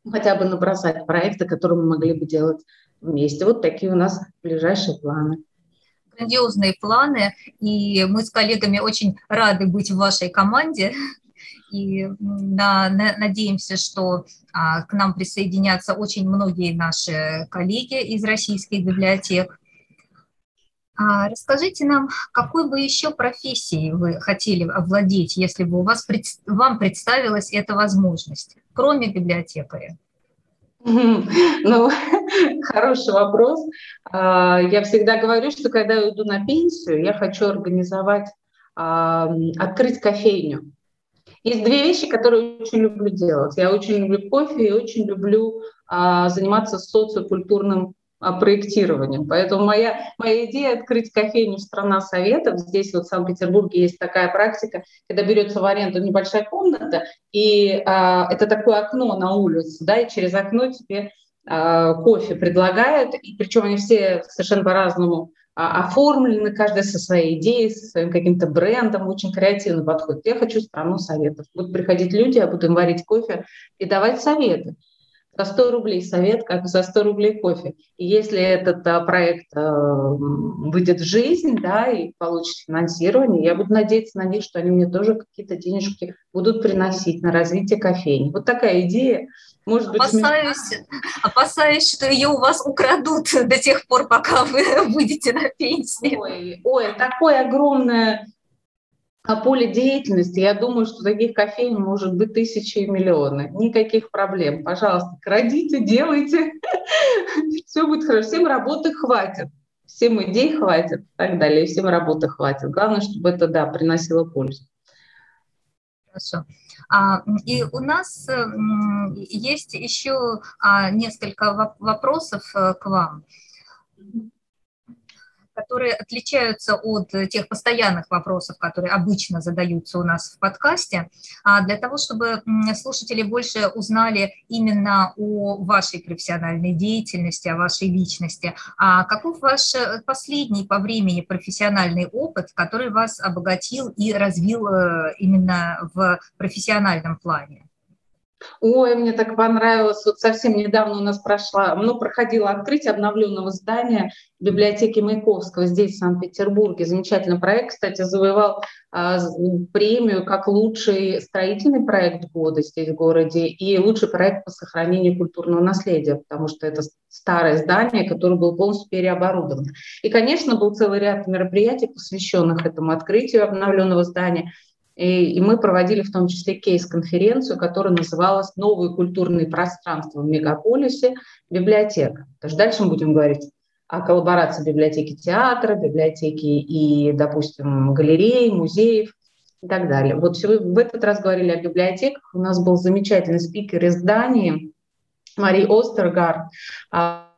хотя 0.09 0.35
бы 0.35 0.45
набросать 0.45 1.05
проекты, 1.05 1.45
которые 1.45 1.79
мы 1.79 1.95
могли 1.95 2.13
бы 2.13 2.25
делать 2.25 2.63
вместе. 3.01 3.45
Вот 3.45 3.61
такие 3.61 3.91
у 3.91 3.95
нас 3.95 4.21
ближайшие 4.43 4.97
планы 4.99 5.39
грандиозные 6.15 6.73
планы, 6.79 7.35
и 7.59 8.05
мы 8.05 8.23
с 8.23 8.29
коллегами 8.29 8.79
очень 8.79 9.17
рады 9.27 9.67
быть 9.67 9.91
в 9.91 9.97
вашей 9.97 10.29
команде. 10.29 10.93
И 11.71 12.05
на, 12.19 12.89
на, 12.89 13.17
надеемся, 13.17 13.77
что 13.77 14.25
а, 14.53 14.83
к 14.83 14.93
нам 14.93 15.15
присоединятся 15.15 15.93
очень 15.93 16.29
многие 16.29 16.73
наши 16.75 17.47
коллеги 17.49 17.99
из 17.99 18.23
российских 18.23 18.85
библиотек. 18.85 19.59
А, 20.95 21.27
расскажите 21.29 21.85
нам, 21.85 22.09
какой 22.31 22.69
бы 22.69 22.79
еще 22.79 23.09
профессией 23.09 23.91
вы 23.91 24.21
хотели 24.21 24.69
овладеть, 24.69 25.35
если 25.35 25.63
бы 25.63 25.79
у 25.79 25.83
вас, 25.83 26.07
вам 26.45 26.77
представилась 26.77 27.51
эта 27.51 27.73
возможность, 27.73 28.57
кроме 28.73 29.11
библиотекаря? 29.11 29.97
Ну, 30.85 31.89
хороший 32.63 33.13
вопрос. 33.13 33.59
А, 34.11 34.59
я 34.61 34.83
всегда 34.83 35.17
говорю, 35.17 35.51
что 35.51 35.69
когда 35.69 35.95
я 35.95 36.09
иду 36.09 36.23
на 36.25 36.45
пенсию, 36.45 37.03
я 37.03 37.13
хочу 37.13 37.47
организовать, 37.47 38.29
открыть 38.75 39.99
кофейню. 39.99 40.73
Есть 41.43 41.63
две 41.63 41.83
вещи, 41.83 42.07
которые 42.07 42.57
очень 42.57 42.79
люблю 42.79 43.09
делать. 43.09 43.57
Я 43.57 43.71
очень 43.71 43.97
люблю 43.97 44.29
кофе 44.29 44.67
и 44.67 44.71
очень 44.71 45.05
люблю 45.05 45.61
а, 45.87 46.29
заниматься 46.29 46.79
социокультурным 46.79 47.95
проектированием. 48.31 49.27
Поэтому 49.27 49.65
моя, 49.65 49.99
моя 50.17 50.45
идея 50.45 50.79
открыть 50.79 51.11
кофейню 51.11 51.57
«Страна 51.57 51.99
Советов». 52.01 52.59
Здесь 52.59 52.93
вот 52.93 53.03
в 53.03 53.09
Санкт-Петербурге 53.09 53.81
есть 53.81 53.99
такая 53.99 54.31
практика, 54.31 54.83
когда 55.07 55.23
берется 55.23 55.59
в 55.59 55.65
аренду 55.65 56.01
небольшая 56.01 56.45
комната, 56.45 57.03
и 57.31 57.83
а, 57.85 58.27
это 58.31 58.47
такое 58.47 58.79
окно 58.79 59.17
на 59.17 59.35
улицу, 59.35 59.83
да, 59.85 59.97
и 59.97 60.09
через 60.09 60.33
окно 60.33 60.71
тебе 60.71 61.11
а, 61.45 61.95
кофе 61.95 62.35
предлагают, 62.35 63.15
и 63.15 63.35
причем 63.35 63.63
они 63.63 63.75
все 63.77 64.23
совершенно 64.29 64.63
по-разному 64.63 65.31
а, 65.55 65.85
оформлены, 65.85 66.51
каждая 66.51 66.83
со 66.83 66.97
своей 66.97 67.39
идеей, 67.39 67.69
со 67.69 67.85
своим 67.87 68.11
каким-то 68.11 68.47
брендом, 68.47 69.07
очень 69.07 69.31
креативный 69.31 69.83
подход. 69.83 70.21
Я 70.23 70.35
хочу 70.35 70.61
страну 70.61 70.97
советов. 70.97 71.45
Будут 71.53 71.73
приходить 71.73 72.13
люди, 72.13 72.37
я 72.37 72.47
буду 72.47 72.67
им 72.67 72.75
варить 72.75 73.05
кофе 73.05 73.45
и 73.77 73.85
давать 73.85 74.21
советы 74.21 74.75
за 75.35 75.45
100 75.45 75.71
рублей 75.71 76.01
совет, 76.03 76.43
как 76.43 76.67
за 76.67 76.83
100 76.83 77.03
рублей 77.03 77.39
кофе. 77.39 77.73
И 77.97 78.05
если 78.05 78.39
этот 78.39 78.85
а, 78.85 79.01
проект 79.01 79.47
а, 79.55 80.09
выйдет 80.15 80.99
в 81.01 81.03
жизнь, 81.03 81.57
да, 81.59 81.87
и 81.87 82.11
получит 82.17 82.65
финансирование, 82.67 83.43
я 83.43 83.55
буду 83.55 83.73
надеяться 83.73 84.19
на 84.19 84.25
них, 84.25 84.43
что 84.43 84.59
они 84.59 84.71
мне 84.71 84.87
тоже 84.87 85.15
какие-то 85.15 85.55
денежки 85.55 86.15
будут 86.33 86.61
приносить 86.61 87.23
на 87.23 87.31
развитие 87.31 87.79
кофейни. 87.79 88.31
Вот 88.31 88.45
такая 88.45 88.81
идея. 88.81 89.27
Может 89.65 89.89
опасаюсь, 89.89 90.69
быть, 90.69 90.87
опасаюсь, 91.23 91.91
что 91.91 92.09
ее 92.09 92.27
у 92.27 92.37
вас 92.37 92.65
украдут 92.65 93.27
до 93.33 93.57
тех 93.57 93.87
пор, 93.87 94.07
пока 94.07 94.43
вы 94.45 94.63
выйдете 94.89 95.33
на 95.33 95.49
пенсию. 95.49 96.19
Ой, 96.19 96.61
ой, 96.63 96.93
такое 96.97 97.47
огромное 97.47 98.27
о 99.23 99.37
поле 99.37 99.71
деятельности, 99.71 100.41
я 100.41 100.53
думаю, 100.53 100.85
что 100.85 101.01
таких 101.01 101.33
кофеин 101.33 101.79
может 101.79 102.13
быть 102.15 102.33
тысячи 102.33 102.79
и 102.79 102.89
миллионы. 102.89 103.49
Никаких 103.53 104.11
проблем. 104.11 104.65
Пожалуйста, 104.65 105.17
крадите, 105.21 105.79
делайте. 105.79 106.51
Все 107.65 107.87
будет 107.87 108.05
хорошо. 108.05 108.27
Всем 108.27 108.45
работы 108.45 108.93
хватит. 108.93 109.47
Всем 109.85 110.21
идей 110.21 110.57
хватит 110.57 111.01
и 111.01 111.15
так 111.15 111.39
далее. 111.39 111.65
Всем 111.65 111.85
работы 111.85 112.27
хватит. 112.27 112.69
Главное, 112.69 112.99
чтобы 112.99 113.29
это, 113.29 113.47
да, 113.47 113.65
приносило 113.65 114.25
пользу. 114.25 114.65
Хорошо. 116.07 116.45
А, 116.89 117.23
и 117.45 117.63
у 117.63 117.79
нас 117.79 118.27
есть 119.15 119.73
еще 119.73 120.41
а, 120.59 120.91
несколько 120.91 121.75
вопросов 121.79 122.43
э, 122.55 122.73
к 122.73 122.85
вам. 122.87 123.23
Которые 125.53 125.93
отличаются 125.93 126.75
от 126.75 127.11
тех 127.29 127.47
постоянных 127.47 128.09
вопросов, 128.09 128.57
которые 128.57 128.91
обычно 128.91 129.41
задаются 129.41 129.99
у 129.99 130.03
нас 130.03 130.33
в 130.33 130.39
подкасте, 130.39 131.09
а 131.43 131.61
для 131.61 131.77
того, 131.77 131.97
чтобы 131.97 132.41
слушатели 132.75 133.23
больше 133.23 133.67
узнали 133.67 134.33
именно 134.47 135.13
о 135.17 135.57
вашей 135.57 135.99
профессиональной 136.01 136.73
деятельности, 136.73 137.47
о 137.47 137.57
вашей 137.57 137.89
личности. 137.89 138.55
А 138.77 139.03
каков 139.03 139.39
ваш 139.41 139.75
э, 139.75 140.01
последний 140.05 140.63
по 140.63 140.79
времени 140.79 141.21
профессиональный 141.21 142.07
опыт, 142.07 142.51
который 142.53 142.89
вас 142.89 143.19
обогатил 143.19 143.89
и 143.89 144.13
развил 144.13 144.67
э, 144.67 145.13
именно 145.19 145.89
в 145.93 146.19
профессиональном 146.37 147.17
плане? 147.17 147.67
Ой, 148.61 148.95
мне 148.95 149.13
так 149.13 149.35
понравилось. 149.35 150.03
Вот 150.05 150.19
совсем 150.19 150.55
недавно 150.55 150.97
у 150.97 151.03
нас 151.03 151.19
прошла, 151.19 151.75
ну, 151.75 151.97
проходило 151.97 152.49
открытие 152.49 152.93
обновленного 152.93 153.51
здания 153.51 154.11
библиотеки 154.39 154.99
Маяковского 154.99 155.65
здесь, 155.67 155.95
в 155.95 155.99
Санкт-Петербурге. 155.99 156.85
Замечательный 156.85 157.39
проект, 157.39 157.69
кстати, 157.69 158.01
завоевал 158.01 158.61
а, 158.91 159.19
премию 159.71 160.25
как 160.25 160.47
лучший 160.47 161.21
строительный 161.21 161.85
проект 161.85 162.29
года 162.31 162.61
здесь 162.61 162.89
в 162.89 162.95
городе 162.95 163.47
и 163.47 163.77
лучший 163.77 164.09
проект 164.09 164.45
по 164.45 164.51
сохранению 164.51 165.17
культурного 165.17 165.61
наследия, 165.61 166.15
потому 166.15 166.47
что 166.47 166.67
это 166.67 166.81
старое 167.07 167.57
здание, 167.57 168.09
которое 168.09 168.35
было 168.35 168.55
полностью 168.55 168.89
переоборудовано. 168.89 169.71
И, 170.01 170.09
конечно, 170.09 170.57
был 170.57 170.73
целый 170.73 170.99
ряд 170.99 171.25
мероприятий, 171.27 171.87
посвященных 171.87 172.65
этому 172.65 172.91
открытию 172.91 173.45
обновленного 173.45 174.03
здания– 174.03 174.51
и, 174.95 175.33
и 175.33 175.41
мы 175.41 175.57
проводили 175.57 176.01
в 176.01 176.11
том 176.11 176.27
числе 176.27 176.55
кейс-конференцию, 176.55 177.57
которая 177.57 177.93
называлась 177.93 178.55
«Новые 178.55 178.93
культурные 178.93 179.47
пространства 179.47 180.21
в 180.21 180.25
мегаполисе. 180.25 181.15
Библиотека». 181.49 182.27
Потому 182.39 182.57
дальше 182.57 182.83
мы 182.83 182.89
будем 182.89 183.13
говорить 183.13 183.49
о 183.87 184.01
коллаборации 184.01 184.63
библиотеки 184.63 185.15
театра, 185.15 185.75
библиотеки 185.75 186.45
и, 186.45 187.11
допустим, 187.11 187.93
галерей, 187.93 188.51
музеев 188.51 189.13
и 189.61 189.67
так 189.67 189.87
далее. 189.87 190.15
Вот 190.15 190.37
в 190.37 190.77
этот 190.77 191.03
раз 191.03 191.21
говорили 191.21 191.51
о 191.51 191.61
библиотеках. 191.61 192.33
У 192.33 192.39
нас 192.39 192.63
был 192.63 192.75
замечательный 192.75 193.39
спикер 193.39 193.83
из 193.85 194.01
Дании, 194.01 194.73
Мари 195.37 195.65
Остергард, 195.67 196.51
а, 196.91 197.31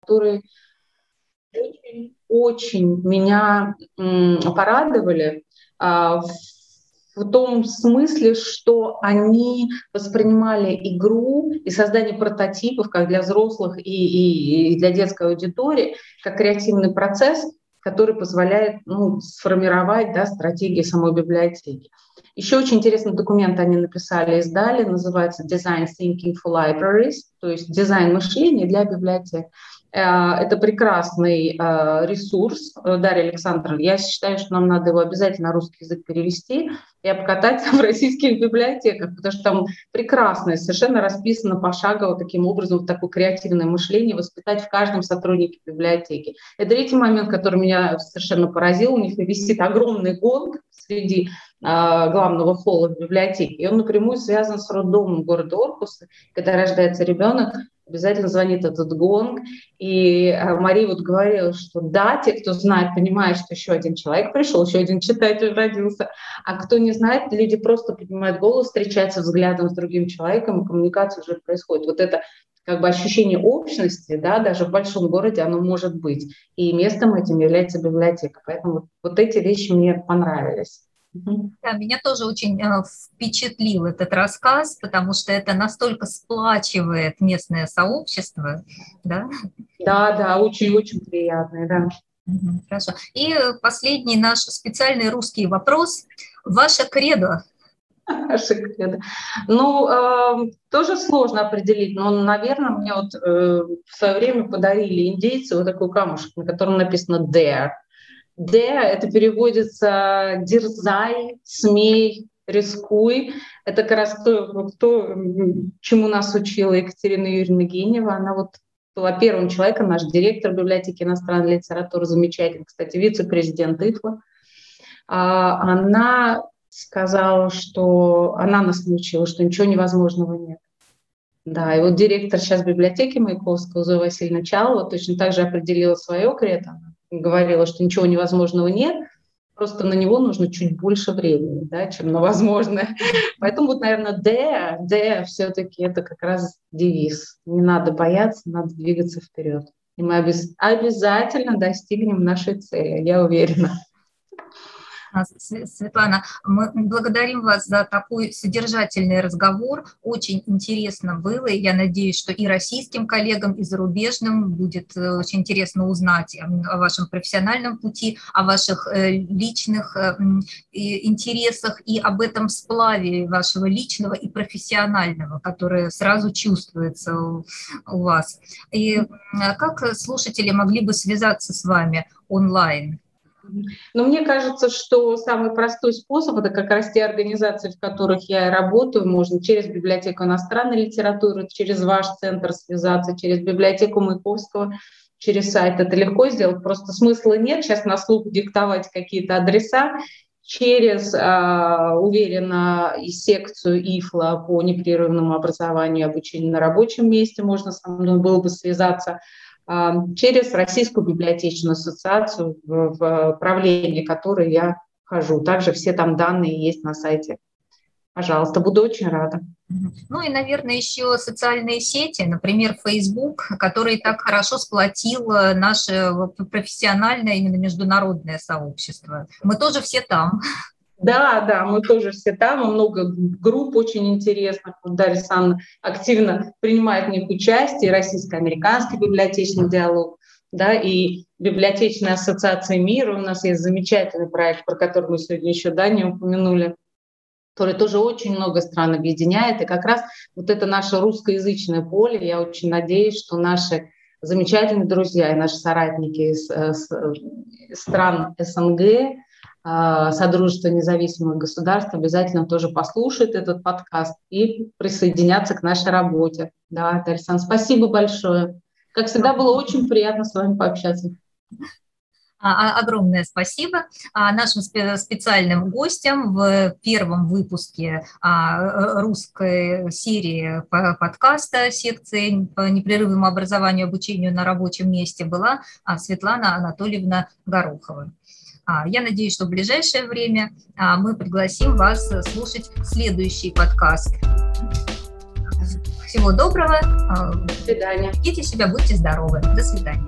который 0.00 0.42
очень 2.28 3.00
меня 3.02 3.74
порадовали 4.54 5.44
а, 5.78 6.20
в 7.16 7.30
том 7.30 7.64
смысле, 7.64 8.34
что 8.34 8.98
они 9.02 9.70
воспринимали 9.92 10.74
игру 10.96 11.52
и 11.52 11.70
создание 11.70 12.14
прототипов 12.14 12.90
как 12.90 13.08
для 13.08 13.20
взрослых 13.20 13.78
и, 13.78 13.82
и, 13.82 14.72
и 14.72 14.78
для 14.78 14.90
детской 14.90 15.28
аудитории 15.28 15.96
как 16.22 16.36
креативный 16.36 16.92
процесс, 16.92 17.44
который 17.80 18.14
позволяет 18.14 18.80
ну, 18.86 19.20
сформировать 19.20 20.12
да, 20.12 20.26
стратегии 20.26 20.82
самой 20.82 21.12
библиотеки. 21.12 21.90
Еще 22.34 22.58
очень 22.58 22.78
интересный 22.78 23.12
документ 23.12 23.60
они 23.60 23.76
написали, 23.76 24.40
издали, 24.40 24.82
называется 24.84 25.44
Design 25.44 25.86
Thinking 25.86 26.34
for 26.44 26.52
Libraries, 26.52 27.16
то 27.40 27.48
есть 27.48 27.70
дизайн 27.70 28.12
мышления 28.12 28.66
для 28.66 28.84
библиотек. 28.84 29.46
Э, 29.94 30.34
это 30.40 30.56
прекрасный 30.56 31.56
э, 31.56 32.06
ресурс, 32.06 32.74
э, 32.84 32.96
Дарья 32.96 33.28
Александровна. 33.28 33.80
Я 33.80 33.96
считаю, 33.96 34.38
что 34.38 34.54
нам 34.54 34.66
надо 34.66 34.90
его 34.90 34.98
обязательно 34.98 35.52
русский 35.52 35.84
язык 35.84 36.04
перевести 36.04 36.70
и 37.04 37.08
обкатать 37.08 37.62
в 37.72 37.80
российских 37.80 38.40
библиотеках, 38.40 39.14
потому 39.14 39.32
что 39.32 39.42
там 39.44 39.66
прекрасно, 39.92 40.56
совершенно 40.56 41.00
расписано 41.00 41.60
пошагово 41.60 42.18
таким 42.18 42.44
образом 42.44 42.86
такое 42.86 43.08
креативное 43.08 43.66
мышление 43.66 44.16
воспитать 44.16 44.62
в 44.62 44.68
каждом 44.68 45.02
сотруднике 45.02 45.60
библиотеки. 45.64 46.34
Это 46.58 46.70
третий 46.70 46.96
момент, 46.96 47.30
который 47.30 47.60
меня 47.60 47.96
совершенно 48.00 48.48
поразил. 48.48 48.94
У 48.94 48.98
них 48.98 49.16
висит 49.16 49.60
огромный 49.60 50.18
гонг 50.18 50.56
среди 50.70 51.28
главного 51.60 52.56
холла 52.56 52.88
в 52.88 52.98
библиотеке. 52.98 53.54
И 53.54 53.66
он 53.66 53.78
напрямую 53.78 54.18
связан 54.18 54.58
с 54.58 54.70
роддомом 54.70 55.22
города 55.22 55.56
Оркуса. 55.56 56.08
Когда 56.34 56.52
рождается 56.56 57.04
ребенок, 57.04 57.54
обязательно 57.86 58.28
звонит 58.28 58.64
этот 58.64 58.92
гонг. 58.96 59.40
И 59.78 60.28
э, 60.28 60.54
Мария 60.56 60.86
вот 60.86 61.00
говорила, 61.00 61.52
что 61.52 61.80
да, 61.80 62.20
те, 62.24 62.32
кто 62.40 62.52
знает, 62.52 62.94
понимают, 62.94 63.38
что 63.38 63.48
еще 63.50 63.72
один 63.72 63.94
человек 63.94 64.32
пришел, 64.32 64.64
еще 64.64 64.78
один 64.78 65.00
читатель 65.00 65.52
родился. 65.52 66.10
А 66.44 66.56
кто 66.56 66.78
не 66.78 66.92
знает, 66.92 67.32
люди 67.32 67.56
просто 67.56 67.94
поднимают 67.94 68.38
голос, 68.40 68.66
встречаются 68.66 69.20
взглядом 69.20 69.68
с 69.68 69.74
другим 69.74 70.06
человеком, 70.06 70.62
и 70.62 70.66
коммуникация 70.66 71.22
уже 71.22 71.40
происходит. 71.44 71.86
Вот 71.86 72.00
это 72.00 72.22
как 72.64 72.80
бы 72.80 72.88
ощущение 72.88 73.38
общности, 73.38 74.16
да, 74.16 74.38
даже 74.38 74.64
в 74.64 74.70
большом 74.70 75.08
городе 75.08 75.42
оно 75.42 75.60
может 75.60 76.00
быть. 76.00 76.34
И 76.56 76.72
местом 76.72 77.14
этим 77.14 77.38
является 77.38 77.82
библиотека. 77.82 78.40
Поэтому 78.46 78.72
вот, 78.72 78.84
вот 79.02 79.18
эти 79.18 79.38
вещи 79.38 79.72
мне 79.72 80.02
понравились. 80.06 80.80
Да, 81.14 81.72
меня 81.72 82.00
тоже 82.02 82.24
очень 82.24 82.60
э, 82.60 82.82
впечатлил 83.14 83.86
этот 83.86 84.12
рассказ, 84.12 84.76
потому 84.80 85.12
что 85.12 85.32
это 85.32 85.54
настолько 85.54 86.06
сплачивает 86.06 87.20
местное 87.20 87.66
сообщество, 87.66 88.64
да? 89.04 89.28
Да, 89.78 90.16
да, 90.16 90.38
очень-очень 90.38 91.00
приятно, 91.00 91.68
да. 91.68 91.88
Хорошо. 92.68 92.92
И 93.14 93.32
последний 93.62 94.16
наш 94.16 94.40
специальный 94.40 95.10
русский 95.10 95.46
вопрос. 95.46 96.04
Ваше 96.44 96.88
кредо 96.88 97.44
Ваше 98.06 98.54
кредо. 98.56 98.98
Ну, 99.48 99.88
э, 99.88 100.50
тоже 100.70 100.96
сложно 100.96 101.46
определить, 101.46 101.96
но, 101.96 102.10
наверное, 102.10 102.70
мне 102.70 102.92
вот 102.94 103.14
э, 103.14 103.62
в 103.86 103.96
свое 103.96 104.14
время 104.18 104.48
подарили 104.48 105.08
индейцы 105.08 105.56
вот 105.56 105.64
такой 105.64 105.90
камушек, 105.90 106.36
на 106.36 106.44
котором 106.44 106.78
написано 106.78 107.26
«Dare». 107.26 107.70
Д– 108.36 108.58
это 108.58 109.10
переводится 109.10 110.40
«дерзай», 110.42 111.36
«смей», 111.44 112.26
«рискуй». 112.46 113.32
Это 113.64 113.82
как 113.82 113.92
раз 113.92 114.22
то, 114.24 114.68
то, 114.78 115.14
чему 115.80 116.08
нас 116.08 116.34
учила 116.34 116.72
Екатерина 116.72 117.26
Юрьевна 117.26 117.62
Генева. 117.62 118.14
Она 118.14 118.34
вот 118.34 118.56
была 118.96 119.12
первым 119.12 119.48
человеком, 119.48 119.88
наш 119.88 120.02
директор 120.04 120.52
библиотеки 120.52 121.04
иностранной 121.04 121.56
литературы, 121.56 122.06
замечательный, 122.06 122.64
кстати, 122.64 122.96
вице-президент 122.96 123.80
ИФЛА. 123.80 124.20
А, 125.06 125.60
она 125.62 126.42
сказала, 126.70 127.50
что 127.50 128.34
она 128.36 128.62
нас 128.62 128.84
научила, 128.84 129.26
что 129.26 129.44
ничего 129.44 129.66
невозможного 129.66 130.34
нет. 130.34 130.58
Да, 131.44 131.76
и 131.76 131.80
вот 131.80 131.94
директор 131.94 132.40
сейчас 132.40 132.64
библиотеки 132.64 133.18
Маяковского, 133.18 133.84
Зоя 133.84 133.98
Васильевна 133.98 134.42
Чалова, 134.42 134.88
точно 134.90 135.16
так 135.16 135.32
же 135.32 135.42
определила 135.42 135.94
свое 135.94 136.34
кредо 136.36 136.80
говорила, 137.20 137.66
что 137.66 137.84
ничего 137.84 138.06
невозможного 138.06 138.68
нет, 138.68 138.96
просто 139.54 139.84
на 139.84 139.94
него 139.94 140.18
нужно 140.18 140.50
чуть 140.50 140.76
больше 140.76 141.12
времени, 141.12 141.64
да, 141.64 141.86
чем 141.86 142.12
на 142.12 142.20
возможное. 142.20 142.96
Поэтому 143.40 143.68
вот, 143.68 143.80
наверное, 143.80 144.16
Д, 144.16 144.78
Д 144.80 145.24
все-таки 145.24 145.82
это 145.82 146.02
как 146.02 146.22
раз 146.22 146.58
девиз. 146.72 147.38
Не 147.46 147.62
надо 147.62 147.92
бояться, 147.92 148.42
надо 148.46 148.74
двигаться 148.74 149.20
вперед. 149.20 149.64
И 149.96 150.02
мы 150.02 150.16
обязательно 150.16 151.56
достигнем 151.56 152.24
нашей 152.24 152.60
цели, 152.60 153.02
я 153.06 153.24
уверена. 153.24 153.70
Светлана, 155.38 156.24
мы 156.44 156.70
благодарим 156.74 157.42
вас 157.42 157.66
за 157.66 157.84
такой 157.84 158.32
содержательный 158.32 159.20
разговор. 159.20 159.84
Очень 160.02 160.42
интересно 160.46 161.16
было, 161.16 161.46
и 161.46 161.60
я 161.60 161.74
надеюсь, 161.74 162.18
что 162.18 162.32
и 162.32 162.46
российским 162.46 163.06
коллегам, 163.06 163.52
и 163.52 163.62
зарубежным 163.62 164.52
будет 164.52 164.96
э, 164.96 165.10
очень 165.10 165.40
интересно 165.40 165.86
узнать 165.86 166.36
о 166.40 166.78
вашем 166.78 167.08
профессиональном 167.08 167.78
пути, 167.78 168.18
о 168.32 168.44
ваших 168.44 168.88
э, 168.92 169.10
личных 169.12 169.96
э, 169.96 170.16
интересах 170.72 171.80
и 171.84 171.98
об 171.98 172.20
этом 172.20 172.48
сплаве 172.48 173.28
вашего 173.28 173.66
личного 173.66 174.14
и 174.14 174.28
профессионального, 174.28 175.38
которое 175.38 175.90
сразу 175.90 176.32
чувствуется 176.32 177.14
у 177.16 177.44
вас. 177.86 178.40
И 178.72 179.02
как 179.58 179.96
слушатели 179.96 180.50
могли 180.50 180.80
бы 180.80 180.92
связаться 180.92 181.52
с 181.52 181.64
вами 181.64 182.06
онлайн? 182.28 183.00
Но 183.92 184.04
мне 184.04 184.24
кажется, 184.24 184.68
что 184.68 185.16
самый 185.16 185.52
простой 185.54 185.92
способ– 185.92 186.36
это 186.38 186.50
как 186.50 186.70
раз 186.70 186.92
те 186.92 187.04
организации, 187.04 187.70
в 187.70 187.78
которых 187.78 188.28
я 188.28 188.50
работаю. 188.50 189.08
Можно 189.08 189.42
через 189.42 189.66
библиотеку 189.66 190.24
иностранной 190.24 190.86
литературы, 190.86 191.46
через 191.48 191.82
ваш 191.82 192.06
центр 192.20 192.52
связаться, 192.52 193.16
через 193.16 193.40
библиотеку 193.40 194.00
Маяковского, 194.00 194.74
через 195.18 195.50
сайт. 195.52 195.80
Это 195.80 195.96
легко 195.96 196.28
сделать, 196.28 196.62
просто 196.62 196.92
смысла 196.92 197.38
нет 197.38 197.64
сейчас 197.64 197.84
на 197.84 197.96
слух 197.96 198.30
диктовать 198.30 198.88
какие-то 198.90 199.36
адреса. 199.36 199.92
Через, 200.46 201.14
э, 201.14 201.94
уверенно, 201.96 202.94
и 203.00 203.08
секцию 203.08 203.80
ИФЛА 203.80 204.44
по 204.46 204.60
непрерывному 204.60 205.34
образованию 205.34 206.06
и 206.06 206.10
обучению 206.10 206.52
на 206.52 206.60
рабочем 206.60 207.08
месте 207.08 207.42
можно 207.42 207.72
со 207.72 207.88
мной 207.88 208.18
было 208.18 208.42
бы 208.42 208.50
связаться– 208.50 209.20
через 209.66 210.52
Российскую 210.52 211.06
библиотечную 211.06 211.72
ассоциацию, 211.72 212.58
в, 212.64 213.36
правление 213.40 214.04
которой 214.04 214.52
я 214.52 214.76
хожу. 215.04 215.40
Также 215.40 215.72
все 215.72 215.92
там 215.92 216.16
данные 216.16 216.64
есть 216.64 216.84
на 216.84 216.94
сайте. 216.94 217.38
Пожалуйста, 218.12 218.60
буду 218.60 218.82
очень 218.82 219.08
рада. 219.08 219.40
Ну 220.08 220.20
и, 220.20 220.28
наверное, 220.28 220.76
еще 220.76 221.18
социальные 221.18 221.80
сети, 221.80 222.22
например, 222.22 222.76
Facebook, 222.86 223.48
который 223.58 223.98
так 223.98 224.20
хорошо 224.20 224.58
сплотил 224.58 225.26
наше 225.26 226.12
профессиональное, 226.50 227.34
именно 227.34 227.56
международное 227.56 228.38
сообщество. 228.38 229.26
Мы 229.42 229.56
тоже 229.56 229.80
все 229.80 230.00
там. 230.00 230.40
Да, 231.04 231.42
да, 231.42 231.66
мы 231.66 231.82
тоже 231.82 232.12
все 232.12 232.32
там, 232.32 232.72
много 232.72 233.04
групп 233.06 233.76
очень 233.76 234.14
интересных. 234.14 234.76
Дарья 234.84 235.12
Александровна 235.12 235.60
активно 235.82 236.54
принимает 236.60 237.06
в 237.06 237.10
них 237.10 237.28
участие, 237.28 237.92
российско-американский 237.92 238.96
библиотечный 238.96 239.68
диалог, 239.68 240.18
да, 240.50 240.72
и 240.72 241.24
библиотечная 241.38 242.14
ассоциация 242.14 242.78
мира. 242.78 243.16
У 243.16 243.20
нас 243.20 243.44
есть 243.44 243.60
замечательный 243.60 244.28
проект, 244.28 244.64
про 244.64 244.76
который 244.76 245.10
мы 245.10 245.18
сегодня 245.18 245.50
еще 245.50 245.70
да, 245.70 245.88
не 245.88 246.04
упомянули, 246.04 246.74
который 247.54 247.74
тоже 247.74 247.98
очень 247.98 248.34
много 248.34 248.62
стран 248.62 248.94
объединяет. 248.94 249.60
И 249.60 249.66
как 249.66 249.84
раз 249.84 250.02
вот 250.34 250.48
это 250.48 250.64
наше 250.64 251.00
русскоязычное 251.00 251.82
поле, 251.82 252.26
я 252.26 252.40
очень 252.40 252.70
надеюсь, 252.70 253.22
что 253.22 253.36
наши 253.36 253.90
замечательные 254.22 254.86
друзья 254.86 255.32
и 255.32 255.38
наши 255.38 255.56
соратники 255.56 256.32
из, 256.32 256.50
из 256.50 256.90
э, 256.90 257.12
стран 257.74 258.34
СНГ, 258.38 258.80
Содружество 259.64 260.68
независимых 260.68 261.38
государств 261.38 261.94
обязательно 261.94 262.44
тоже 262.44 262.68
послушают 262.68 263.34
этот 263.34 263.62
подкаст 263.62 264.18
и 264.28 264.70
присоединятся 264.76 265.54
к 265.54 265.62
нашей 265.62 265.90
работе. 265.90 266.50
Да, 266.68 267.02
Тарсан, 267.04 267.38
спасибо 267.38 267.88
большое. 267.88 268.60
Как 268.92 269.06
всегда, 269.06 269.32
было 269.32 269.56
очень 269.56 269.88
приятно 269.88 270.24
с 270.24 270.34
вами 270.34 270.56
пообщаться. 270.56 271.14
А, 272.46 272.76
а, 272.76 272.80
огромное 272.80 273.24
спасибо 273.24 273.86
нашим 274.14 274.60
специальным 274.60 275.70
гостям 275.70 276.34
в 276.34 276.76
первом 276.82 277.26
выпуске 277.26 278.04
русской 278.20 279.90
серии 279.90 280.62
подкаста 280.68 281.70
секции 281.70 282.44
по 282.54 282.68
непрерывному 282.68 283.24
образованию 283.24 283.86
и 283.86 283.88
обучению 283.88 284.34
на 284.34 284.44
рабочем 284.44 284.90
месте 284.90 285.24
была 285.24 285.62
Светлана 285.96 286.54
Анатольевна 286.54 287.28
Горохова. 287.46 288.12
А, 288.66 288.88
я 288.88 289.02
надеюсь, 289.02 289.34
что 289.34 289.44
в 289.44 289.50
ближайшее 289.50 290.04
время 290.04 290.50
а, 290.76 290.96
мы 290.96 291.16
пригласим 291.16 291.76
вас 291.76 292.10
слушать 292.32 292.70
следующий 292.82 293.50
подкаст. 293.50 294.14
Всего 296.06 296.32
доброго. 296.32 296.78
А, 297.10 297.32
До 297.34 297.54
свидания. 297.54 298.12
Идите 298.12 298.42
себя, 298.42 298.68
будьте 298.68 298.96
здоровы. 298.96 299.40
До 299.40 299.62
свидания. 299.62 300.06